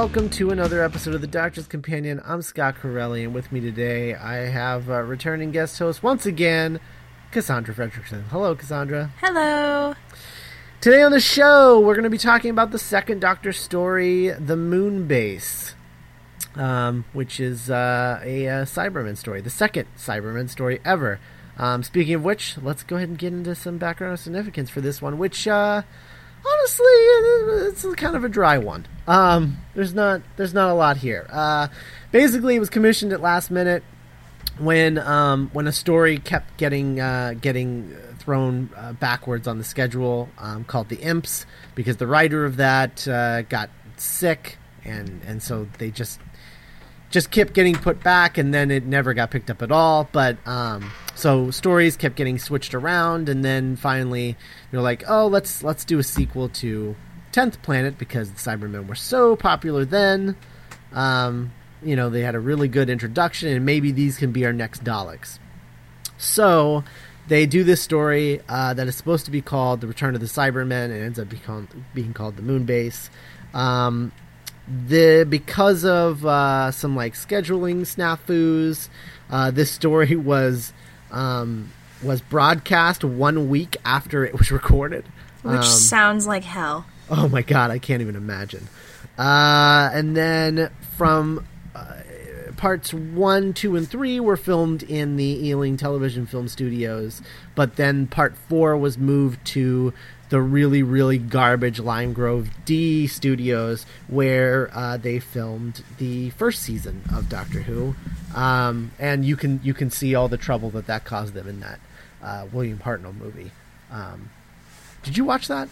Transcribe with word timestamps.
welcome 0.00 0.30
to 0.30 0.48
another 0.48 0.82
episode 0.82 1.14
of 1.14 1.20
The 1.20 1.26
Doctor's 1.26 1.66
Companion. 1.66 2.22
I'm 2.24 2.40
Scott 2.40 2.76
Corelli, 2.76 3.22
and 3.22 3.34
with 3.34 3.52
me 3.52 3.60
today 3.60 4.14
I 4.14 4.36
have 4.46 4.88
uh, 4.88 5.02
returning 5.02 5.50
guest 5.50 5.78
host 5.78 6.02
once 6.02 6.24
again, 6.24 6.80
Cassandra 7.32 7.74
Fredrickson. 7.74 8.22
Hello, 8.28 8.54
Cassandra. 8.54 9.10
Hello. 9.20 9.94
Today 10.80 11.02
on 11.02 11.12
the 11.12 11.20
show, 11.20 11.78
we're 11.80 11.92
going 11.92 12.04
to 12.04 12.08
be 12.08 12.16
talking 12.16 12.50
about 12.50 12.70
the 12.70 12.78
second 12.78 13.20
Doctor 13.20 13.52
story, 13.52 14.30
The 14.30 14.56
Moon 14.56 15.06
Base, 15.06 15.74
um, 16.54 17.04
which 17.12 17.38
is 17.38 17.68
uh, 17.68 18.22
a, 18.24 18.48
uh 18.48 18.64
Cyberman 18.64 19.18
story, 19.18 19.42
the 19.42 19.50
second 19.50 19.86
Cyberman 19.98 20.48
story 20.48 20.80
ever. 20.82 21.20
Um, 21.58 21.82
speaking 21.82 22.14
of 22.14 22.24
which, 22.24 22.56
let's 22.62 22.84
go 22.84 22.96
ahead 22.96 23.10
and 23.10 23.18
get 23.18 23.34
into 23.34 23.54
some 23.54 23.76
background 23.76 24.18
significance 24.18 24.70
for 24.70 24.80
this 24.80 25.02
one, 25.02 25.18
which 25.18 25.46
uh, 25.46 25.82
honestly, 26.44 26.84
it's 27.68 27.84
kind 27.96 28.16
of 28.16 28.24
a 28.24 28.28
dry 28.28 28.58
one. 28.58 28.86
Um, 29.06 29.58
there's 29.74 29.94
not 29.94 30.22
there's 30.36 30.54
not 30.54 30.70
a 30.70 30.74
lot 30.74 30.96
here. 30.96 31.26
Uh, 31.30 31.68
basically, 32.12 32.56
it 32.56 32.58
was 32.58 32.70
commissioned 32.70 33.12
at 33.12 33.20
last 33.20 33.50
minute 33.50 33.82
when 34.58 34.98
um, 34.98 35.50
when 35.52 35.66
a 35.66 35.72
story 35.72 36.18
kept 36.18 36.56
getting 36.56 37.00
uh, 37.00 37.34
getting 37.40 37.96
thrown 38.18 38.70
uh, 38.76 38.92
backwards 38.92 39.48
on 39.48 39.58
the 39.58 39.64
schedule 39.64 40.28
um, 40.38 40.64
called 40.64 40.88
the 40.88 40.96
Imps 40.96 41.46
because 41.74 41.96
the 41.96 42.06
writer 42.06 42.44
of 42.44 42.56
that 42.56 43.08
uh, 43.08 43.42
got 43.42 43.70
sick 43.96 44.58
and 44.84 45.20
and 45.26 45.42
so 45.42 45.66
they 45.78 45.90
just 45.90 46.20
just 47.10 47.30
kept 47.30 47.52
getting 47.52 47.74
put 47.74 48.02
back 48.02 48.38
and 48.38 48.54
then 48.54 48.70
it 48.70 48.86
never 48.86 49.12
got 49.12 49.30
picked 49.30 49.50
up 49.50 49.62
at 49.62 49.70
all. 49.70 50.08
But 50.10 50.38
um, 50.46 50.90
so 51.14 51.50
stories 51.50 51.96
kept 51.96 52.16
getting 52.16 52.38
switched 52.38 52.74
around 52.74 53.28
and 53.28 53.44
then 53.44 53.76
finally 53.76 54.36
you're 54.72 54.82
like 54.82 55.04
oh 55.08 55.26
let's 55.26 55.62
let's 55.62 55.84
do 55.84 55.98
a 55.98 56.02
sequel 56.02 56.48
to 56.48 56.96
10th 57.32 57.60
planet 57.62 57.98
because 57.98 58.30
the 58.30 58.38
cybermen 58.38 58.86
were 58.86 58.94
so 58.94 59.36
popular 59.36 59.84
then. 59.84 60.36
Um, 60.92 61.52
you 61.82 61.96
know 61.96 62.10
they 62.10 62.22
had 62.22 62.34
a 62.34 62.40
really 62.40 62.68
good 62.68 62.88
introduction 62.88 63.48
and 63.48 63.66
maybe 63.66 63.92
these 63.92 64.16
can 64.16 64.32
be 64.32 64.46
our 64.46 64.52
next 64.52 64.84
daleks. 64.84 65.38
So 66.16 66.84
they 67.28 67.46
do 67.46 67.64
this 67.64 67.80
story 67.80 68.40
uh, 68.48 68.74
that 68.74 68.86
is 68.86 68.96
supposed 68.96 69.24
to 69.24 69.30
be 69.30 69.40
called 69.40 69.80
the 69.80 69.86
return 69.86 70.14
of 70.14 70.20
the 70.20 70.26
cybermen 70.26 70.86
and 70.86 71.02
ends 71.02 71.18
up 71.18 71.28
become, 71.28 71.68
being 71.94 72.12
called 72.12 72.36
the 72.36 72.42
moon 72.42 72.64
base 72.64 73.08
um, 73.54 74.12
the 74.70 75.26
because 75.28 75.84
of 75.84 76.24
uh, 76.24 76.70
some 76.70 76.94
like 76.94 77.14
scheduling 77.14 77.80
snafus, 77.80 78.88
uh, 79.28 79.50
this 79.50 79.70
story 79.70 80.16
was 80.16 80.72
um, 81.10 81.70
was 82.02 82.20
broadcast 82.20 83.04
one 83.04 83.48
week 83.48 83.76
after 83.84 84.24
it 84.24 84.38
was 84.38 84.50
recorded, 84.52 85.04
which 85.42 85.56
um, 85.56 85.62
sounds 85.62 86.26
like 86.26 86.44
hell. 86.44 86.86
Oh 87.10 87.28
my 87.28 87.42
god, 87.42 87.70
I 87.70 87.78
can't 87.78 88.00
even 88.00 88.16
imagine. 88.16 88.68
Uh, 89.18 89.90
and 89.92 90.16
then 90.16 90.70
from 90.96 91.44
uh, 91.74 91.96
parts 92.56 92.94
one, 92.94 93.52
two, 93.52 93.74
and 93.74 93.88
three 93.88 94.20
were 94.20 94.36
filmed 94.36 94.84
in 94.84 95.16
the 95.16 95.48
Ealing 95.48 95.76
Television 95.76 96.26
Film 96.26 96.46
Studios, 96.46 97.20
but 97.56 97.76
then 97.76 98.06
part 98.06 98.36
four 98.48 98.76
was 98.76 98.96
moved 98.96 99.44
to 99.46 99.92
the 100.30 100.40
really 100.40 100.82
really 100.82 101.18
garbage 101.18 101.78
Lime 101.78 102.12
Grove 102.12 102.48
D 102.64 103.06
studios 103.06 103.84
where 104.08 104.70
uh, 104.72 104.96
they 104.96 105.18
filmed 105.18 105.84
the 105.98 106.30
first 106.30 106.62
season 106.62 107.02
of 107.12 107.28
Doctor 107.28 107.60
Who, 107.60 107.94
um, 108.34 108.92
and 108.98 109.24
you 109.24 109.36
can 109.36 109.60
you 109.62 109.74
can 109.74 109.90
see 109.90 110.14
all 110.14 110.28
the 110.28 110.38
trouble 110.38 110.70
that 110.70 110.86
that 110.86 111.04
caused 111.04 111.34
them 111.34 111.48
in 111.48 111.60
that 111.60 111.80
uh, 112.22 112.46
William 112.52 112.78
Hartnell 112.78 113.16
movie. 113.16 113.50
Um, 113.90 114.30
did 115.02 115.16
you 115.16 115.24
watch 115.24 115.48
that? 115.48 115.68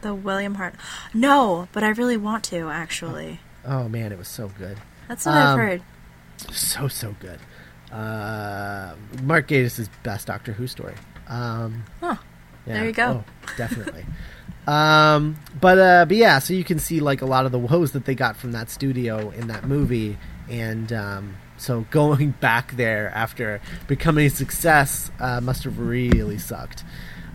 The 0.00 0.14
William 0.14 0.54
Hart? 0.54 0.74
No, 1.12 1.68
but 1.72 1.82
I 1.82 1.88
really 1.88 2.16
want 2.16 2.44
to 2.44 2.68
actually. 2.68 3.40
Oh, 3.64 3.80
oh 3.80 3.88
man, 3.88 4.12
it 4.12 4.18
was 4.18 4.28
so 4.28 4.48
good. 4.58 4.78
That's 5.08 5.26
what 5.26 5.36
um, 5.36 5.48
I've 5.48 5.58
heard. 5.58 5.82
So 6.52 6.86
so 6.86 7.16
good. 7.18 7.40
Uh, 7.90 8.94
Mark 9.22 9.48
Gatiss' 9.48 9.88
best 10.02 10.26
Doctor 10.26 10.52
Who 10.52 10.66
story. 10.66 10.94
Um, 11.26 11.84
huh. 12.00 12.16
Yeah. 12.68 12.74
There 12.74 12.86
you 12.86 12.92
go. 12.92 13.24
Oh, 13.24 13.54
definitely. 13.56 14.04
um, 14.66 15.38
but 15.60 15.78
uh, 15.78 16.04
but 16.06 16.16
yeah, 16.16 16.38
so 16.38 16.54
you 16.54 16.64
can 16.64 16.78
see 16.78 17.00
like 17.00 17.22
a 17.22 17.26
lot 17.26 17.46
of 17.46 17.52
the 17.52 17.58
woes 17.58 17.92
that 17.92 18.04
they 18.04 18.14
got 18.14 18.36
from 18.36 18.52
that 18.52 18.70
studio 18.70 19.30
in 19.30 19.48
that 19.48 19.64
movie, 19.64 20.18
and 20.48 20.92
um, 20.92 21.36
so 21.56 21.80
going 21.90 22.32
back 22.32 22.76
there 22.76 23.10
after 23.14 23.60
becoming 23.86 24.26
a 24.26 24.30
success 24.30 25.10
uh, 25.20 25.40
must 25.40 25.64
have 25.64 25.78
really 25.78 26.38
sucked. 26.38 26.84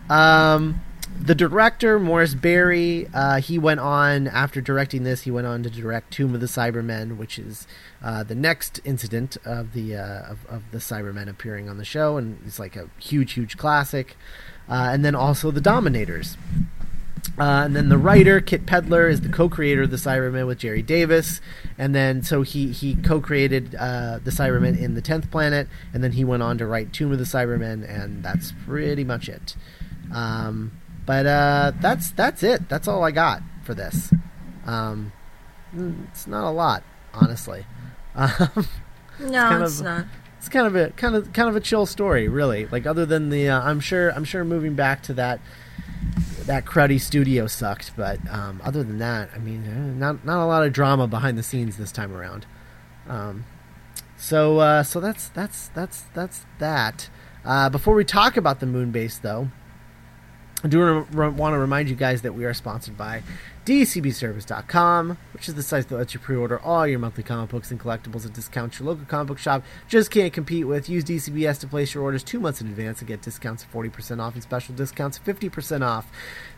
Um, 0.08 0.80
the 1.20 1.34
director 1.34 1.98
Morris 1.98 2.34
Barry, 2.34 3.06
uh, 3.14 3.40
he 3.40 3.58
went 3.58 3.80
on 3.80 4.26
after 4.26 4.60
directing 4.60 5.04
this. 5.04 5.22
He 5.22 5.30
went 5.30 5.46
on 5.46 5.62
to 5.62 5.70
direct 5.70 6.12
Tomb 6.12 6.34
of 6.34 6.40
the 6.40 6.46
Cybermen, 6.46 7.16
which 7.16 7.38
is 7.38 7.66
uh, 8.02 8.24
the 8.24 8.34
next 8.34 8.80
incident 8.84 9.36
of 9.44 9.72
the 9.72 9.96
uh, 9.96 10.30
of, 10.30 10.46
of, 10.46 10.70
the 10.72 10.78
Cybermen 10.78 11.28
appearing 11.28 11.68
on 11.68 11.78
the 11.78 11.84
show, 11.84 12.16
and 12.16 12.40
it's 12.44 12.58
like 12.58 12.74
a 12.76 12.88
huge, 12.98 13.32
huge 13.32 13.56
classic 13.56 14.16
uh, 14.68 14.90
and 14.92 15.04
then 15.04 15.14
also 15.14 15.50
the 15.50 15.60
Dominators. 15.60 16.36
Uh, 17.38 17.64
and 17.64 17.74
then 17.74 17.88
the 17.88 17.98
writer 17.98 18.40
Kit 18.40 18.64
Pedler 18.64 19.10
is 19.10 19.22
the 19.22 19.28
co-creator 19.28 19.82
of 19.82 19.90
the 19.90 19.96
Cybermen 19.96 20.46
with 20.46 20.58
Gerry 20.58 20.82
Davis, 20.82 21.40
and 21.76 21.94
then 21.94 22.22
so 22.22 22.42
he 22.42 22.70
he 22.70 22.94
co-created 22.94 23.74
uh, 23.74 24.20
the 24.22 24.30
Cybermen 24.30 24.78
in 24.78 24.94
the 24.94 25.00
Tenth 25.00 25.30
Planet, 25.30 25.66
and 25.92 26.04
then 26.04 26.12
he 26.12 26.24
went 26.24 26.44
on 26.44 26.58
to 26.58 26.66
write 26.66 26.92
Tomb 26.92 27.10
of 27.10 27.18
the 27.18 27.24
Cybermen, 27.24 27.88
and 27.88 28.22
that's 28.22 28.52
pretty 28.66 29.02
much 29.02 29.28
it. 29.28 29.56
Um, 30.12 30.72
but 31.06 31.26
uh, 31.26 31.72
that's 31.80 32.12
that's 32.12 32.42
it. 32.42 32.68
That's 32.68 32.86
all 32.86 33.02
I 33.02 33.10
got 33.10 33.42
for 33.64 33.74
this. 33.74 34.12
Um, 34.64 35.12
it's 36.10 36.26
not 36.26 36.48
a 36.48 36.52
lot, 36.52 36.82
honestly. 37.12 37.66
Um, 38.16 38.68
no, 39.18 39.62
it's, 39.62 39.72
it's 39.72 39.80
of, 39.80 39.86
not 39.86 40.04
it's 40.44 40.52
kind 40.52 40.66
of 40.66 40.76
a 40.76 40.90
kind 40.90 41.16
of 41.16 41.32
kind 41.32 41.48
of 41.48 41.56
a 41.56 41.60
chill 41.60 41.86
story, 41.86 42.28
really. 42.28 42.66
Like 42.66 42.84
other 42.84 43.06
than 43.06 43.30
the, 43.30 43.48
uh, 43.48 43.62
I'm 43.62 43.80
sure 43.80 44.10
I'm 44.10 44.24
sure 44.24 44.44
moving 44.44 44.74
back 44.74 45.02
to 45.04 45.14
that 45.14 45.40
that 46.44 46.66
cruddy 46.66 47.00
studio 47.00 47.46
sucked, 47.46 47.92
but 47.96 48.18
um, 48.30 48.60
other 48.62 48.82
than 48.82 48.98
that, 48.98 49.30
I 49.34 49.38
mean, 49.38 49.64
eh, 49.64 49.98
not 49.98 50.22
not 50.22 50.44
a 50.44 50.46
lot 50.46 50.62
of 50.62 50.74
drama 50.74 51.06
behind 51.06 51.38
the 51.38 51.42
scenes 51.42 51.78
this 51.78 51.90
time 51.90 52.14
around. 52.14 52.44
Um, 53.08 53.46
so 54.18 54.58
uh, 54.58 54.82
so 54.82 55.00
that's 55.00 55.30
that's 55.30 55.68
that's 55.68 56.02
that's 56.12 56.44
that. 56.58 57.08
Uh, 57.42 57.70
before 57.70 57.94
we 57.94 58.04
talk 58.04 58.36
about 58.36 58.60
the 58.60 58.66
moon 58.66 58.90
base, 58.90 59.16
though, 59.16 59.48
I 60.64 60.66
do 60.66 61.06
want 61.12 61.36
to 61.36 61.58
remind 61.58 61.90
you 61.90 61.94
guys 61.94 62.22
that 62.22 62.32
we 62.32 62.46
are 62.46 62.54
sponsored 62.54 62.96
by 62.96 63.22
DCBService.com, 63.66 65.18
which 65.34 65.46
is 65.46 65.56
the 65.56 65.62
site 65.62 65.88
that 65.90 65.96
lets 65.98 66.14
you 66.14 66.20
pre-order 66.20 66.58
all 66.58 66.86
your 66.86 66.98
monthly 66.98 67.22
comic 67.22 67.50
books 67.50 67.70
and 67.70 67.78
collectibles 67.78 68.24
at 68.24 68.32
discounts 68.32 68.78
your 68.78 68.88
local 68.88 69.04
comic 69.04 69.28
book 69.28 69.38
shop 69.38 69.62
just 69.88 70.10
can't 70.10 70.32
compete 70.32 70.66
with. 70.66 70.88
Use 70.88 71.04
DCBS 71.04 71.60
to 71.60 71.66
place 71.66 71.92
your 71.92 72.02
orders 72.02 72.24
two 72.24 72.40
months 72.40 72.62
in 72.62 72.68
advance 72.68 73.00
and 73.00 73.08
get 73.08 73.20
discounts 73.20 73.62
of 73.62 73.70
40% 73.74 74.22
off 74.22 74.32
and 74.32 74.42
special 74.42 74.74
discounts 74.74 75.18
of 75.18 75.24
50% 75.24 75.82
off. 75.82 76.10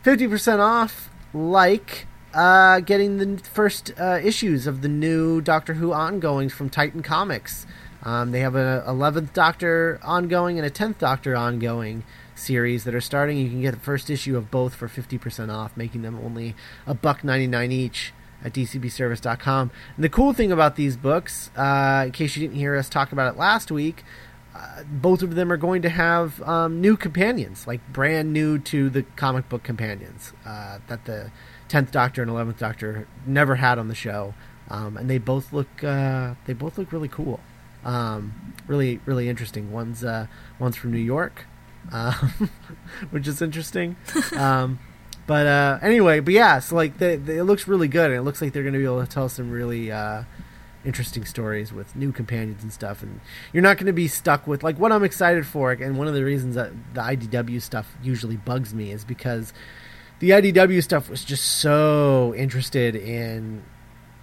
50% 0.05 0.59
off, 0.59 1.09
like 1.33 2.07
uh, 2.33 2.79
getting 2.79 3.17
the 3.17 3.43
first 3.43 3.91
uh, 3.99 4.21
issues 4.23 4.67
of 4.67 4.83
the 4.83 4.87
new 4.87 5.41
Doctor 5.41 5.73
Who 5.73 5.91
ongoings 5.91 6.53
from 6.53 6.69
Titan 6.69 7.03
Comics. 7.03 7.67
Um, 8.03 8.31
they 8.31 8.39
have 8.39 8.55
an 8.55 8.83
11th 8.83 9.33
Doctor 9.33 9.99
ongoing 10.01 10.57
and 10.57 10.65
a 10.65 10.69
10th 10.69 10.99
Doctor 10.99 11.35
ongoing 11.35 12.05
series 12.37 12.83
that 12.83 12.95
are 12.95 13.01
starting. 13.01 13.37
You 13.37 13.49
can 13.49 13.61
get 13.61 13.71
the 13.71 13.79
first 13.79 14.09
issue 14.09 14.37
of 14.37 14.51
both 14.51 14.75
for 14.75 14.87
50% 14.87 15.53
off, 15.53 15.75
making 15.75 16.01
them 16.01 16.19
only 16.23 16.55
a 16.85 16.93
buck 16.93 17.23
99 17.23 17.71
each 17.71 18.13
at 18.43 18.53
dcbservice.com. 18.53 19.71
And 19.95 20.03
the 20.03 20.09
cool 20.09 20.33
thing 20.33 20.51
about 20.51 20.75
these 20.75 20.95
books, 20.95 21.49
uh, 21.55 22.03
in 22.05 22.11
case 22.11 22.35
you 22.35 22.41
didn't 22.47 22.59
hear 22.59 22.75
us 22.75 22.89
talk 22.89 23.11
about 23.11 23.33
it 23.33 23.37
last 23.37 23.71
week, 23.71 24.03
uh, 24.55 24.83
both 24.83 25.21
of 25.21 25.35
them 25.35 25.51
are 25.51 25.57
going 25.57 25.81
to 25.83 25.89
have 25.89 26.41
um, 26.43 26.81
new 26.81 26.97
companions, 26.97 27.67
like 27.67 27.81
brand 27.91 28.33
new 28.33 28.57
to 28.57 28.89
the 28.89 29.03
comic 29.15 29.47
book 29.49 29.63
companions 29.63 30.33
uh, 30.45 30.79
that 30.87 31.05
the 31.05 31.31
10th 31.69 31.91
Doctor 31.91 32.21
and 32.21 32.31
11th 32.31 32.57
Doctor 32.57 33.07
never 33.25 33.55
had 33.55 33.77
on 33.77 33.87
the 33.87 33.95
show. 33.95 34.33
Um, 34.69 34.97
and 34.97 35.09
they 35.09 35.17
both 35.17 35.53
look 35.53 35.83
uh, 35.83 36.33
they 36.45 36.53
both 36.53 36.77
look 36.77 36.91
really 36.91 37.07
cool. 37.07 37.39
Um, 37.85 38.53
really, 38.67 38.99
really 39.05 39.29
interesting. 39.29 39.71
One's 39.71 40.03
uh, 40.03 40.27
one's 40.59 40.75
from 40.75 40.91
New 40.91 40.97
York, 40.97 41.45
um, 41.91 42.49
which 43.11 43.27
is 43.27 43.41
interesting. 43.41 43.95
Um, 44.35 44.79
but 45.25 45.45
uh, 45.45 45.79
anyway, 45.81 46.21
but 46.21 46.33
yeah, 46.33 46.59
so 46.59 46.75
like 46.75 46.97
the, 46.97 47.17
the, 47.17 47.37
it 47.39 47.43
looks 47.43 47.67
really 47.67 47.87
good, 47.87 48.11
and 48.11 48.19
it 48.19 48.21
looks 48.21 48.41
like 48.41 48.53
they're 48.53 48.63
going 48.63 48.73
to 48.73 48.79
be 48.79 48.85
able 48.85 49.01
to 49.01 49.09
tell 49.09 49.27
some 49.27 49.51
really 49.51 49.91
uh, 49.91 50.23
interesting 50.85 51.25
stories 51.25 51.73
with 51.73 51.95
new 51.95 52.13
companions 52.13 52.63
and 52.63 52.71
stuff. 52.71 53.03
And 53.03 53.19
you're 53.51 53.63
not 53.63 53.77
going 53.77 53.87
to 53.87 53.93
be 53.93 54.07
stuck 54.07 54.47
with 54.47 54.63
like 54.63 54.79
what 54.79 54.91
I'm 54.91 55.03
excited 55.03 55.45
for. 55.45 55.73
And 55.73 55.97
one 55.97 56.07
of 56.07 56.13
the 56.13 56.23
reasons 56.23 56.55
that 56.55 56.71
the 56.93 57.01
IDW 57.01 57.61
stuff 57.61 57.97
usually 58.01 58.37
bugs 58.37 58.73
me 58.73 58.91
is 58.91 59.03
because 59.03 59.51
the 60.19 60.31
IDW 60.31 60.81
stuff 60.81 61.09
was 61.09 61.25
just 61.25 61.45
so 61.59 62.33
interested 62.35 62.95
in 62.95 63.63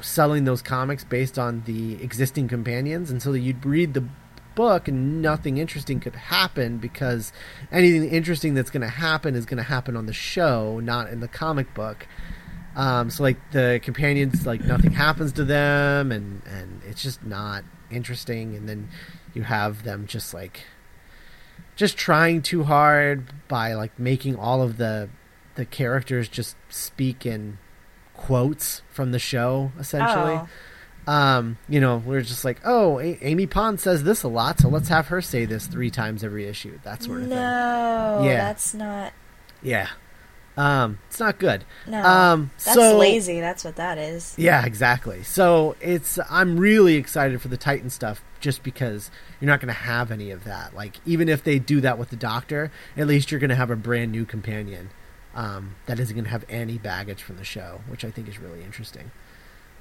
selling 0.00 0.44
those 0.44 0.62
comics 0.62 1.04
based 1.04 1.38
on 1.38 1.62
the 1.66 2.02
existing 2.02 2.48
companions, 2.48 3.10
and 3.10 3.22
so 3.22 3.32
that 3.32 3.40
you'd 3.40 3.64
read 3.64 3.94
the 3.94 4.04
book 4.54 4.88
and 4.88 5.20
nothing 5.22 5.58
interesting 5.58 6.00
could 6.00 6.16
happen 6.16 6.78
because 6.78 7.32
anything 7.72 8.08
interesting 8.08 8.54
that's 8.54 8.70
going 8.70 8.82
to 8.82 8.88
happen 8.88 9.34
is 9.34 9.46
going 9.46 9.58
to 9.58 9.64
happen 9.64 9.96
on 9.96 10.06
the 10.06 10.12
show, 10.12 10.80
not 10.80 11.10
in 11.10 11.20
the 11.20 11.28
comic 11.28 11.72
book. 11.74 12.06
Um, 12.76 13.10
so 13.10 13.22
like 13.22 13.38
the 13.52 13.80
companions, 13.82 14.46
like 14.46 14.62
nothing 14.64 14.92
happens 14.92 15.32
to 15.34 15.44
them, 15.44 16.10
and 16.10 16.42
and 16.46 16.82
it's 16.84 17.02
just 17.02 17.24
not 17.24 17.64
interesting. 17.90 18.56
And 18.56 18.68
then 18.68 18.88
you 19.32 19.42
have 19.42 19.84
them 19.84 20.06
just 20.06 20.34
like 20.34 20.64
just 21.76 21.96
trying 21.96 22.42
too 22.42 22.64
hard 22.64 23.32
by 23.48 23.74
like 23.74 23.98
making 23.98 24.36
all 24.36 24.62
of 24.62 24.76
the 24.76 25.08
the 25.54 25.64
characters 25.64 26.28
just 26.28 26.56
speak 26.68 27.24
in 27.24 27.58
quotes 28.12 28.82
from 28.90 29.12
the 29.12 29.18
show 29.18 29.72
essentially. 29.78 30.34
Oh. 30.34 30.48
Um, 31.06 31.58
you 31.68 31.80
know, 31.80 31.98
we're 31.98 32.22
just 32.22 32.44
like, 32.44 32.60
oh, 32.64 32.98
a- 32.98 33.18
Amy 33.20 33.46
Pond 33.46 33.78
says 33.80 34.04
this 34.04 34.22
a 34.22 34.28
lot, 34.28 34.58
so 34.60 34.68
let's 34.68 34.88
have 34.88 35.08
her 35.08 35.20
say 35.20 35.44
this 35.44 35.66
three 35.66 35.90
times 35.90 36.24
every 36.24 36.46
issue. 36.46 36.78
That 36.84 37.02
sort 37.02 37.22
of 37.22 37.28
no, 37.28 38.22
Yeah. 38.24 38.36
that's 38.38 38.72
not. 38.74 39.12
Yeah. 39.62 39.88
Um, 40.56 41.00
it's 41.08 41.18
not 41.18 41.38
good. 41.38 41.64
No, 41.86 42.02
Um, 42.04 42.50
that's 42.64 42.74
so- 42.76 42.96
lazy. 42.96 43.40
That's 43.40 43.64
what 43.64 43.76
that 43.76 43.98
is. 43.98 44.34
Yeah, 44.38 44.64
exactly. 44.64 45.22
So 45.24 45.74
it's 45.80 46.18
I'm 46.30 46.56
really 46.58 46.94
excited 46.94 47.42
for 47.42 47.48
the 47.48 47.56
Titan 47.56 47.90
stuff 47.90 48.22
just 48.40 48.62
because 48.62 49.10
you're 49.40 49.48
not 49.50 49.58
going 49.60 49.74
to 49.74 49.80
have 49.80 50.10
any 50.12 50.30
of 50.30 50.44
that. 50.44 50.74
Like 50.74 51.00
even 51.04 51.28
if 51.28 51.42
they 51.42 51.58
do 51.58 51.80
that 51.80 51.98
with 51.98 52.10
the 52.10 52.16
Doctor, 52.16 52.70
at 52.96 53.06
least 53.08 53.30
you're 53.32 53.40
going 53.40 53.50
to 53.50 53.56
have 53.56 53.70
a 53.70 53.76
brand 53.76 54.12
new 54.12 54.24
companion 54.24 54.90
um, 55.34 55.74
that 55.86 55.98
isn't 55.98 56.14
going 56.14 56.24
to 56.26 56.30
have 56.30 56.44
any 56.48 56.78
baggage 56.78 57.20
from 57.22 57.36
the 57.36 57.44
show, 57.44 57.80
which 57.88 58.04
I 58.04 58.10
think 58.12 58.28
is 58.28 58.38
really 58.38 58.62
interesting. 58.62 59.10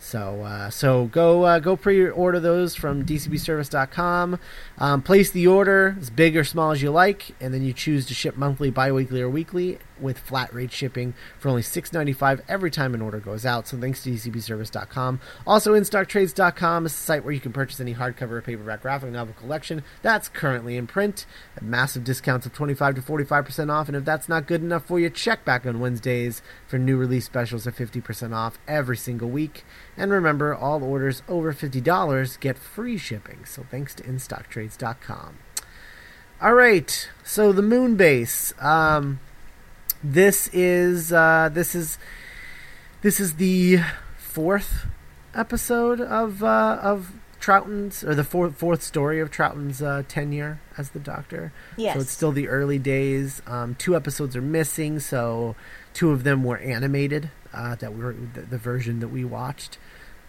So 0.04 0.42
uh, 0.42 0.70
so 0.70 1.06
go 1.06 1.44
uh, 1.44 1.60
go 1.60 1.78
pre-order 1.78 2.40
those 2.40 2.76
from 2.76 3.06
dcbservice.com. 3.06 4.38
Um, 4.78 5.02
place 5.02 5.32
the 5.32 5.48
order 5.48 5.96
as 6.00 6.10
big 6.10 6.36
or 6.36 6.44
small 6.44 6.72
as 6.72 6.82
you 6.82 6.92
like, 6.92 7.34
and 7.40 7.54
then 7.54 7.64
you 7.64 7.72
choose 7.72 8.06
to 8.08 8.14
ship 8.14 8.36
monthly, 8.36 8.70
biweekly, 8.70 9.22
or 9.22 9.30
weekly 9.30 9.80
with 10.00 10.18
flat 10.18 10.54
rate 10.54 10.72
shipping 10.72 11.14
for 11.40 11.50
only 11.50 11.62
$6.95 11.62 12.42
every 12.48 12.72
time 12.72 12.94
an 12.94 13.02
order 13.02 13.20
goes 13.20 13.46
out. 13.46 13.68
So 13.68 13.78
thanks 13.78 14.04
to 14.04 14.12
dcbservice.com. 14.12 15.20
Also, 15.46 15.74
instocktrades.com 15.74 16.86
is 16.86 16.94
a 16.94 16.96
site 16.96 17.24
where 17.24 17.34
you 17.34 17.40
can 17.40 17.54
purchase 17.54 17.80
any 17.80 17.96
hardcover 17.96 18.32
or 18.32 18.42
paperback 18.42 18.82
graphic 18.82 19.12
novel 19.12 19.34
collection 19.34 19.84
that's 20.02 20.30
currently 20.30 20.78
in 20.78 20.88
print 20.88 21.26
at 21.56 21.64
massive 21.64 22.04
discounts 22.04 22.46
of 22.46 22.54
25 22.54 22.96
to 22.96 23.02
45% 23.02 23.72
off. 23.72 23.88
And 23.88 23.98
if 23.98 24.06
that's 24.06 24.30
not 24.30 24.48
good 24.48 24.62
enough 24.62 24.86
for 24.86 25.00
you, 25.00 25.10
check 25.10 25.46
back 25.46 25.66
on 25.66 25.80
Wednesdays 25.80 26.42
for 26.68 26.78
new 26.78 26.98
release 26.98 27.26
specials 27.26 27.68
at 27.68 27.76
50% 27.76 28.34
off 28.34 28.58
every 28.68 28.98
single 28.98 29.30
week. 29.30 29.64
And 29.98 30.12
remember, 30.12 30.54
all 30.54 30.84
orders 30.84 31.24
over 31.28 31.54
$50 31.54 32.40
get 32.40 32.58
free 32.58 32.98
shipping. 32.98 33.46
So 33.46 33.66
thanks 33.70 33.94
to 33.96 34.04
instocktrades.com. 34.04 35.40
All 36.42 36.56
right, 36.56 37.10
so 37.24 37.54
the 37.54 37.62
moon 37.62 37.96
base. 37.96 38.54
Um, 38.60 39.22
this 40.04 40.50
is 40.50 41.14
uh, 41.14 41.50
this 41.52 41.76
is 41.76 41.98
this 43.02 43.20
is 43.20 43.36
the 43.36 43.80
fourth 44.18 44.88
episode 45.34 46.02
of 46.02 46.44
uh, 46.44 46.80
of 46.82 47.14
Troughton's 47.40 48.04
or 48.04 48.14
the 48.14 48.24
fourth 48.24 48.56
fourth 48.56 48.84
story 48.84 49.20
of 49.20 49.32
Troughton's 49.32 49.82
uh, 49.82 50.04
tenure 50.08 50.60
as 50.78 50.92
the 50.92 51.00
Doctor. 51.00 51.54
Yes. 51.78 51.96
So 51.96 52.02
it's 52.02 52.12
still 52.12 52.32
the 52.32 52.48
early 52.48 52.80
days. 52.80 53.42
Um, 53.48 53.76
two 53.76 53.96
episodes 53.96 54.36
are 54.36 54.42
missing, 54.42 55.00
so 55.00 55.56
two 55.94 56.12
of 56.12 56.24
them 56.24 56.44
were 56.44 56.58
animated. 56.58 57.32
Uh, 57.54 57.76
that 57.76 57.96
were 57.96 58.16
the, 58.34 58.42
the 58.42 58.58
version 58.58 59.00
that 59.00 59.10
we 59.10 59.24
watched, 59.24 59.78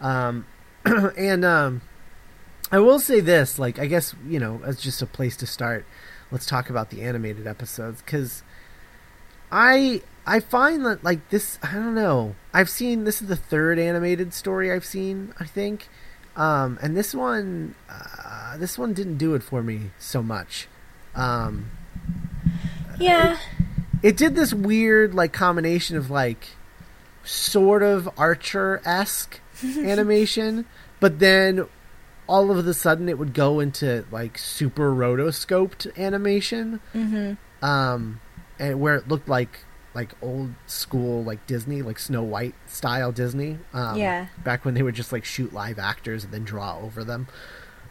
um, 0.02 0.44
and 0.84 1.42
um, 1.42 1.80
I 2.70 2.78
will 2.78 2.98
say 2.98 3.20
this: 3.20 3.58
like, 3.58 3.78
I 3.78 3.86
guess 3.86 4.14
you 4.28 4.38
know, 4.38 4.60
as 4.62 4.78
just 4.78 5.00
a 5.00 5.06
place 5.06 5.34
to 5.38 5.46
start, 5.46 5.86
let's 6.30 6.44
talk 6.44 6.68
about 6.68 6.90
the 6.90 7.00
animated 7.00 7.46
episodes 7.46 8.02
because 8.02 8.42
I 9.52 10.02
I 10.26 10.40
find 10.40 10.84
that 10.86 11.04
like 11.04 11.28
this. 11.30 11.58
I 11.62 11.72
don't 11.72 11.94
know. 11.94 12.34
I've 12.52 12.70
seen 12.70 13.04
this 13.04 13.20
is 13.22 13.28
the 13.28 13.36
third 13.36 13.78
animated 13.78 14.32
story 14.34 14.70
I've 14.72 14.84
seen. 14.84 15.34
I 15.38 15.44
think, 15.44 15.88
um, 16.36 16.78
and 16.82 16.96
this 16.96 17.14
one 17.14 17.74
uh, 17.90 18.56
this 18.56 18.78
one 18.78 18.92
didn't 18.94 19.18
do 19.18 19.34
it 19.34 19.42
for 19.42 19.62
me 19.62 19.90
so 19.98 20.22
much. 20.22 20.68
Um, 21.14 21.70
Yeah. 22.98 23.38
it 24.02 24.16
did 24.16 24.34
this 24.34 24.52
weird 24.54 25.14
like 25.14 25.32
combination 25.32 25.96
of 25.96 26.10
like 26.10 26.48
sort 27.24 27.82
of 27.82 28.08
Archer 28.18 28.80
esque 28.84 29.40
animation, 29.64 30.64
but 31.00 31.18
then 31.18 31.66
all 32.26 32.50
of 32.50 32.66
a 32.66 32.74
sudden 32.74 33.08
it 33.08 33.18
would 33.18 33.34
go 33.34 33.60
into 33.60 34.04
like 34.10 34.38
super 34.38 34.90
rotoscoped 34.92 35.96
animation, 35.98 36.80
Mm-hmm. 36.94 37.64
um, 37.64 38.20
and 38.58 38.80
where 38.80 38.96
it 38.96 39.08
looked 39.08 39.28
like 39.28 39.60
like 39.94 40.10
old 40.20 40.52
school 40.66 41.22
like 41.22 41.46
Disney, 41.46 41.80
like 41.82 41.98
Snow 42.00 42.22
White 42.24 42.54
style 42.66 43.12
Disney. 43.12 43.58
Um, 43.72 43.96
Yeah. 43.96 44.26
back 44.42 44.64
when 44.64 44.74
they 44.74 44.82
would 44.82 44.94
just 44.96 45.12
like 45.12 45.24
shoot 45.24 45.52
live 45.52 45.78
actors 45.78 46.24
and 46.24 46.32
then 46.32 46.42
draw 46.44 46.78
over 46.80 47.04
them. 47.04 47.28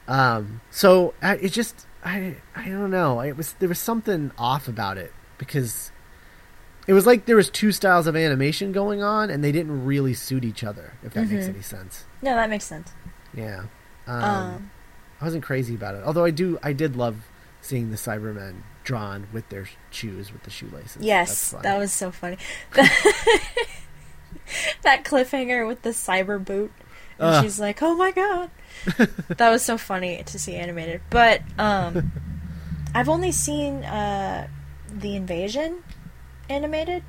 Um, 0.08 0.60
so 0.70 1.14
I, 1.22 1.36
it 1.36 1.50
just 1.54 1.88
I 2.04 2.36
I 2.56 2.68
don't 2.68 2.92
know. 2.92 3.22
It 3.22 3.38
was 3.38 3.54
there 3.60 3.70
was 3.70 3.80
something 3.80 4.32
off 4.38 4.68
about 4.68 4.98
it 4.98 5.14
because 5.38 5.92
it 6.88 6.94
was 6.94 7.06
like 7.08 7.26
there 7.26 7.38
was 7.38 7.50
two 7.50 7.72
styles 7.72 8.06
of 8.08 8.16
animation 8.18 8.74
going 8.74 9.02
on 9.02 9.30
and 9.30 9.42
they 9.42 9.54
didn't 9.54 9.86
really 9.86 10.14
suit 10.14 10.44
each 10.44 10.62
other. 10.66 10.94
If 11.04 11.14
that 11.14 11.30
makes 11.30 11.46
Mhm. 11.46 11.50
any 11.54 11.62
sense. 11.62 12.04
No, 12.22 12.36
that 12.36 12.50
makes 12.50 12.66
sense. 12.66 12.92
Yeah. 13.34 13.64
Um, 14.08 14.24
Um, 14.24 14.72
I 15.22 15.24
wasn't 15.26 15.46
crazy 15.46 15.76
about 15.76 15.96
it. 15.96 16.04
Although 16.04 16.26
I 16.26 16.32
do 16.32 16.60
I 16.62 16.74
did 16.74 16.98
love 16.98 17.16
seeing 17.62 17.92
the 17.92 17.96
Cybermen 17.98 18.56
drawn 18.84 19.28
with 19.32 19.50
their 19.50 19.68
shoes 19.90 20.32
with 20.32 20.44
the 20.44 20.50
shoelaces. 20.50 21.02
yes, 21.02 21.56
that 21.62 21.78
was 21.78 21.92
so 21.92 22.12
funny. 22.12 22.38
that 24.82 25.04
cliffhanger 25.04 25.68
with 25.68 25.82
the 25.82 25.90
cyber 25.90 26.44
boot. 26.44 26.72
And 27.20 27.28
Ugh. 27.36 27.44
she's 27.44 27.60
like, 27.60 27.82
"Oh 27.82 27.96
my 27.96 28.12
god." 28.12 28.50
that 29.38 29.50
was 29.50 29.64
so 29.64 29.78
funny 29.78 30.24
to 30.26 30.40
see 30.40 30.56
animated. 30.56 31.02
But 31.10 31.42
um 31.58 32.12
I've 32.96 33.10
only 33.10 33.32
seen 33.32 33.84
uh 33.84 34.48
the 34.90 35.16
invasion 35.16 35.84
animated. 36.50 37.04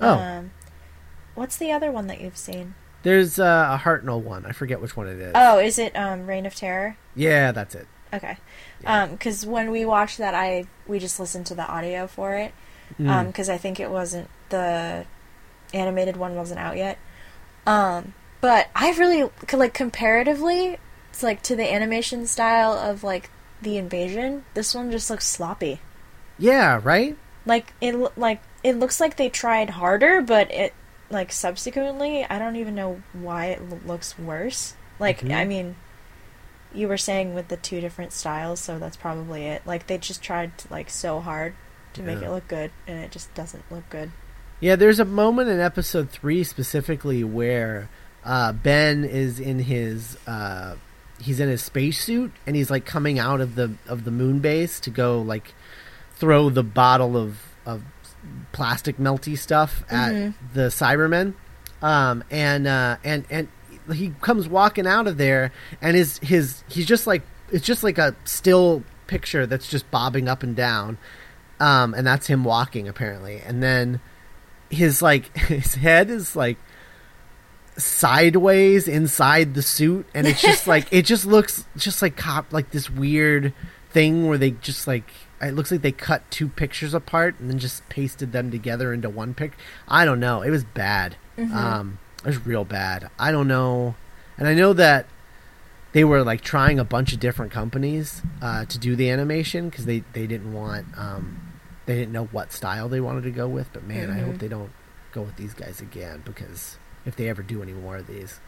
Oh. 0.00 0.18
Um 0.18 0.50
what's 1.34 1.56
the 1.56 1.72
other 1.72 1.90
one 1.90 2.08
that 2.08 2.20
you've 2.20 2.36
seen? 2.36 2.74
There's 3.04 3.38
uh, 3.38 3.68
a 3.72 3.78
Hartnell 3.82 4.20
one. 4.20 4.44
I 4.44 4.50
forget 4.50 4.80
which 4.80 4.96
one 4.96 5.06
it 5.06 5.18
is. 5.20 5.32
Oh, 5.34 5.58
is 5.58 5.78
it 5.78 5.96
um 5.96 6.26
Reign 6.26 6.46
of 6.46 6.54
Terror? 6.54 6.96
Yeah, 7.14 7.52
that's 7.52 7.74
it. 7.76 7.86
Okay. 8.12 8.36
Yeah. 8.82 9.02
Um, 9.02 9.18
'cause 9.18 9.44
when 9.44 9.70
we 9.70 9.84
watched 9.84 10.18
that, 10.18 10.34
I 10.34 10.64
we 10.86 10.98
just 10.98 11.18
listened 11.20 11.46
to 11.46 11.54
the 11.54 11.66
audio 11.66 12.06
for 12.06 12.34
it. 12.34 12.52
Mm. 12.98 13.08
Um 13.10 13.32
'cause 13.32 13.48
I 13.48 13.58
think 13.58 13.78
it 13.80 13.90
wasn't 13.90 14.28
the 14.48 15.04
animated 15.74 16.16
one 16.16 16.34
wasn't 16.36 16.60
out 16.60 16.76
yet. 16.76 16.98
Um, 17.66 18.14
but 18.40 18.68
I 18.74 18.90
really 18.92 19.28
like 19.52 19.74
comparatively, 19.74 20.78
it's 21.10 21.22
like 21.22 21.42
to 21.42 21.56
the 21.56 21.70
animation 21.72 22.26
style 22.26 22.72
of 22.72 23.04
like 23.04 23.30
the 23.60 23.76
invasion. 23.76 24.44
This 24.54 24.74
one 24.74 24.90
just 24.90 25.10
looks 25.10 25.26
sloppy. 25.26 25.80
yeah, 26.38 26.80
right? 26.82 27.16
Like 27.44 27.72
it 27.80 27.94
like 28.16 28.40
it 28.62 28.76
looks 28.76 29.00
like 29.00 29.16
they 29.16 29.28
tried 29.28 29.70
harder, 29.70 30.22
but 30.22 30.50
it 30.52 30.72
like 31.10 31.32
subsequently, 31.32 32.24
I 32.28 32.38
don't 32.38 32.56
even 32.56 32.74
know 32.74 33.02
why 33.12 33.46
it 33.46 33.60
l- 33.70 33.80
looks 33.86 34.18
worse. 34.18 34.74
Like 34.98 35.20
Mhm. 35.20 35.34
I 35.34 35.44
mean, 35.44 35.76
you 36.74 36.88
were 36.88 36.96
saying 36.98 37.34
with 37.34 37.48
the 37.48 37.56
two 37.56 37.80
different 37.80 38.12
styles, 38.12 38.60
so 38.60 38.78
that's 38.78 38.96
probably 38.96 39.46
it. 39.46 39.62
Like 39.66 39.86
they 39.86 39.98
just 39.98 40.22
tried 40.22 40.56
to, 40.58 40.68
like 40.70 40.90
so 40.90 41.20
hard 41.20 41.54
to 41.94 42.02
make 42.02 42.20
Yeah. 42.20 42.28
it 42.28 42.30
look 42.32 42.48
good, 42.48 42.70
and 42.86 42.98
it 42.98 43.10
just 43.10 43.32
doesn't 43.34 43.64
look 43.70 43.88
good. 43.90 44.10
Yeah, 44.60 44.76
there's 44.76 44.98
a 45.00 45.04
moment 45.04 45.48
in 45.48 45.60
episode 45.60 46.10
three 46.10 46.42
specifically 46.44 47.22
where 47.24 47.88
uh, 48.24 48.52
Ben 48.52 49.04
is 49.04 49.38
in 49.40 49.60
his 49.60 50.18
uh, 50.26 50.74
he's 51.20 51.40
in 51.40 51.48
his 51.48 51.62
spacesuit 51.62 52.32
and 52.46 52.54
he's 52.56 52.70
like 52.70 52.84
coming 52.84 53.18
out 53.18 53.40
of 53.40 53.54
the 53.54 53.72
of 53.88 54.04
the 54.04 54.10
moon 54.10 54.38
base 54.40 54.78
to 54.80 54.90
go 54.90 55.20
like 55.20 55.54
throw 56.16 56.50
the 56.50 56.62
bottle 56.64 57.16
of 57.16 57.38
of 57.64 57.82
plastic 58.52 58.96
melty 58.98 59.38
stuff 59.38 59.84
at 59.90 60.12
Mhm. 60.12 60.34
the 60.54 60.60
Cybermen, 60.68 61.34
um, 61.82 62.24
and 62.30 62.66
uh, 62.66 62.96
and 63.04 63.24
and 63.30 63.48
he 63.92 64.14
comes 64.20 64.48
walking 64.48 64.86
out 64.86 65.06
of 65.06 65.16
there 65.16 65.52
and 65.80 65.96
his 65.96 66.18
his 66.18 66.62
he's 66.68 66.86
just 66.86 67.06
like 67.06 67.22
it's 67.50 67.64
just 67.64 67.82
like 67.82 67.98
a 67.98 68.14
still 68.24 68.82
picture 69.06 69.46
that's 69.46 69.68
just 69.68 69.90
bobbing 69.90 70.28
up 70.28 70.42
and 70.42 70.54
down, 70.54 70.98
um, 71.60 71.94
and 71.94 72.06
that's 72.06 72.26
him 72.26 72.44
walking 72.44 72.88
apparently, 72.88 73.40
and 73.44 73.62
then 73.62 74.00
his 74.70 75.02
like 75.02 75.36
his 75.36 75.74
head 75.74 76.10
is 76.10 76.36
like 76.36 76.58
sideways 77.78 78.88
inside 78.88 79.54
the 79.54 79.62
suit. 79.62 80.06
And 80.14 80.26
it's 80.26 80.42
just 80.42 80.66
like 80.66 80.88
it 80.90 81.04
just 81.04 81.24
looks 81.24 81.64
just 81.76 82.02
like 82.02 82.16
cop 82.16 82.52
like 82.52 82.70
this 82.70 82.90
weird 82.90 83.52
thing 83.90 84.26
where 84.26 84.38
they 84.38 84.50
just 84.52 84.86
like 84.86 85.10
it 85.40 85.54
looks 85.54 85.70
like 85.70 85.82
they 85.82 85.92
cut 85.92 86.28
two 86.30 86.48
pictures 86.48 86.94
apart 86.94 87.38
and 87.38 87.48
then 87.48 87.58
just 87.58 87.88
pasted 87.88 88.32
them 88.32 88.50
together 88.50 88.92
into 88.92 89.08
one 89.08 89.34
pic. 89.34 89.52
I 89.86 90.04
don't 90.04 90.20
know. 90.20 90.42
It 90.42 90.50
was 90.50 90.64
bad. 90.64 91.16
Um 91.38 91.98
it 92.18 92.26
was 92.26 92.46
real 92.46 92.64
bad. 92.64 93.10
I 93.18 93.32
don't 93.32 93.48
know. 93.48 93.94
And 94.36 94.46
i 94.46 94.54
know 94.54 94.72
that 94.72 95.06
they 95.92 96.04
were 96.04 96.22
like 96.22 96.42
trying 96.42 96.78
a 96.78 96.84
bunch 96.84 97.12
of 97.12 97.20
different 97.20 97.50
companies 97.50 98.22
uh, 98.40 98.64
to 98.66 98.78
do 98.78 98.94
the 98.94 99.10
animation 99.10 99.68
because 99.68 99.84
they 99.84 100.04
they 100.12 100.26
didn't 100.26 100.52
want 100.52 100.86
um 100.96 101.40
they 101.86 101.94
didn't 101.94 102.12
know 102.12 102.26
what 102.26 102.52
style 102.52 102.88
they 102.88 103.00
wanted 103.00 103.24
to 103.24 103.30
go 103.30 103.48
with. 103.48 103.72
But 103.72 103.84
man 103.84 104.10
i 104.10 104.20
hope 104.20 104.38
they 104.38 104.48
don't 104.48 104.70
go 105.12 105.22
with 105.22 105.36
these 105.36 105.54
guys 105.54 105.80
again 105.80 106.22
because 106.24 106.76
if 107.04 107.16
they 107.16 107.28
ever 107.28 107.42
do 107.42 107.62
any 107.62 107.72
more 107.72 107.96
of 107.96 108.06
these 108.06 108.38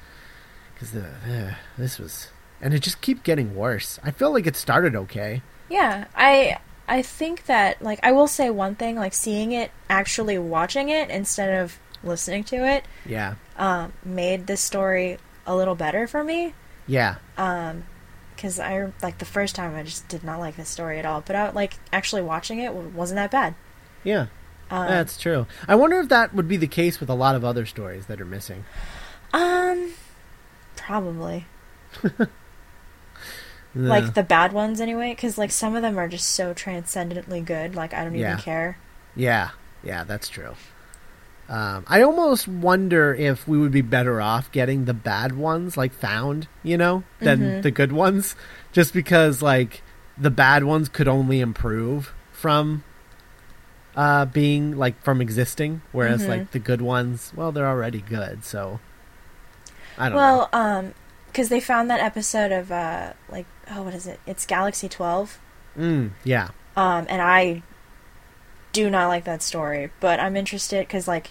because 0.74 0.92
the 0.92 1.06
uh, 1.06 1.54
this 1.76 1.98
was 1.98 2.28
and 2.60 2.74
it 2.74 2.80
just 2.80 3.00
keep 3.00 3.22
getting 3.22 3.54
worse. 3.54 3.98
I 4.02 4.10
feel 4.10 4.32
like 4.32 4.46
it 4.46 4.56
started 4.56 4.94
okay. 4.94 5.42
Yeah, 5.68 6.06
I 6.14 6.58
I 6.88 7.02
think 7.02 7.46
that 7.46 7.80
like 7.82 8.00
I 8.02 8.12
will 8.12 8.26
say 8.26 8.50
one 8.50 8.74
thing 8.74 8.96
like 8.96 9.14
seeing 9.14 9.52
it 9.52 9.70
actually 9.88 10.38
watching 10.38 10.88
it 10.88 11.10
instead 11.10 11.62
of 11.62 11.78
listening 12.02 12.44
to 12.44 12.56
it 12.66 12.84
yeah. 13.04 13.34
um, 13.56 13.92
made 14.04 14.46
this 14.46 14.60
story 14.60 15.18
a 15.46 15.54
little 15.54 15.74
better 15.74 16.06
for 16.06 16.24
me. 16.24 16.54
Yeah. 16.86 17.16
Because 18.34 18.58
I 18.58 18.92
like 19.02 19.18
the 19.18 19.24
first 19.24 19.54
time 19.54 19.74
I 19.74 19.82
just 19.82 20.08
did 20.08 20.24
not 20.24 20.38
like 20.40 20.56
this 20.56 20.68
story 20.68 20.98
at 20.98 21.04
all 21.06 21.20
but 21.20 21.36
I, 21.36 21.50
like 21.50 21.74
actually 21.92 22.22
watching 22.22 22.58
it 22.60 22.72
wasn't 22.72 23.16
that 23.16 23.30
bad. 23.30 23.54
Yeah. 24.04 24.26
Um, 24.70 24.86
that's 24.88 25.18
true. 25.18 25.46
I 25.66 25.74
wonder 25.74 25.98
if 26.00 26.08
that 26.08 26.32
would 26.34 26.48
be 26.48 26.56
the 26.56 26.68
case 26.68 27.00
with 27.00 27.10
a 27.10 27.14
lot 27.14 27.34
of 27.34 27.44
other 27.44 27.66
stories 27.66 28.06
that 28.06 28.20
are 28.20 28.26
missing. 28.26 28.64
Um 29.32 29.92
probably. 30.76 31.46
Like 33.72 34.14
the 34.14 34.24
bad 34.24 34.52
ones 34.52 34.80
anyway 34.80 35.10
because 35.10 35.38
like 35.38 35.52
some 35.52 35.76
of 35.76 35.82
them 35.82 35.96
are 35.96 36.08
just 36.08 36.30
so 36.30 36.52
transcendently 36.52 37.40
good 37.40 37.76
like 37.76 37.94
I 37.94 38.02
don't 38.02 38.14
Yeah. 38.16 38.32
even 38.32 38.42
care. 38.42 38.78
Yeah, 39.14 39.50
yeah, 39.84 40.02
that's 40.02 40.28
true. 40.28 40.54
Um, 41.50 41.84
I 41.88 42.02
almost 42.02 42.46
wonder 42.46 43.12
if 43.12 43.46
we 43.48 43.58
would 43.58 43.72
be 43.72 43.80
better 43.82 44.20
off 44.20 44.50
getting 44.52 44.84
the 44.84 44.94
bad 44.94 45.36
ones 45.36 45.76
like 45.76 45.92
found, 45.92 46.46
you 46.62 46.78
know, 46.78 47.02
than 47.18 47.40
Mhm. 47.40 47.62
the 47.62 47.70
good 47.72 47.90
ones, 47.90 48.36
just 48.72 48.94
because 48.94 49.42
like 49.42 49.82
the 50.16 50.30
bad 50.30 50.62
ones 50.64 50.88
could 50.88 51.08
only 51.08 51.40
improve 51.40 52.14
from 52.32 52.84
uh, 53.96 54.24
being 54.26 54.78
like 54.78 55.02
from 55.02 55.20
existing, 55.20 55.82
whereas 55.90 56.22
Mhm. 56.22 56.28
like 56.28 56.50
the 56.52 56.60
good 56.60 56.80
ones, 56.80 57.32
well, 57.34 57.50
they're 57.50 57.66
already 57.66 58.00
good. 58.00 58.44
So 58.44 58.78
I 59.98 60.04
don't 60.08 60.12
know. 60.12 60.16
well 60.16 60.48
um 60.52 60.94
because 61.26 61.48
they 61.48 61.60
found 61.60 61.90
that 61.90 61.98
episode 62.00 62.52
of 62.52 62.70
uh 62.72 63.12
like 63.28 63.46
oh 63.72 63.82
what 63.82 63.94
is 63.94 64.06
it 64.06 64.18
it's 64.26 64.46
Galaxy 64.46 64.88
12 64.88 65.38
Mm, 65.78 66.10
yeah, 66.24 66.48
Um, 66.76 67.06
and 67.08 67.20
I 67.20 67.62
do 68.72 68.88
not 68.90 69.08
like 69.08 69.24
that 69.24 69.42
story, 69.42 69.90
but 70.00 70.18
I'm 70.20 70.36
interested 70.36 70.86
because 70.86 71.06
like, 71.08 71.30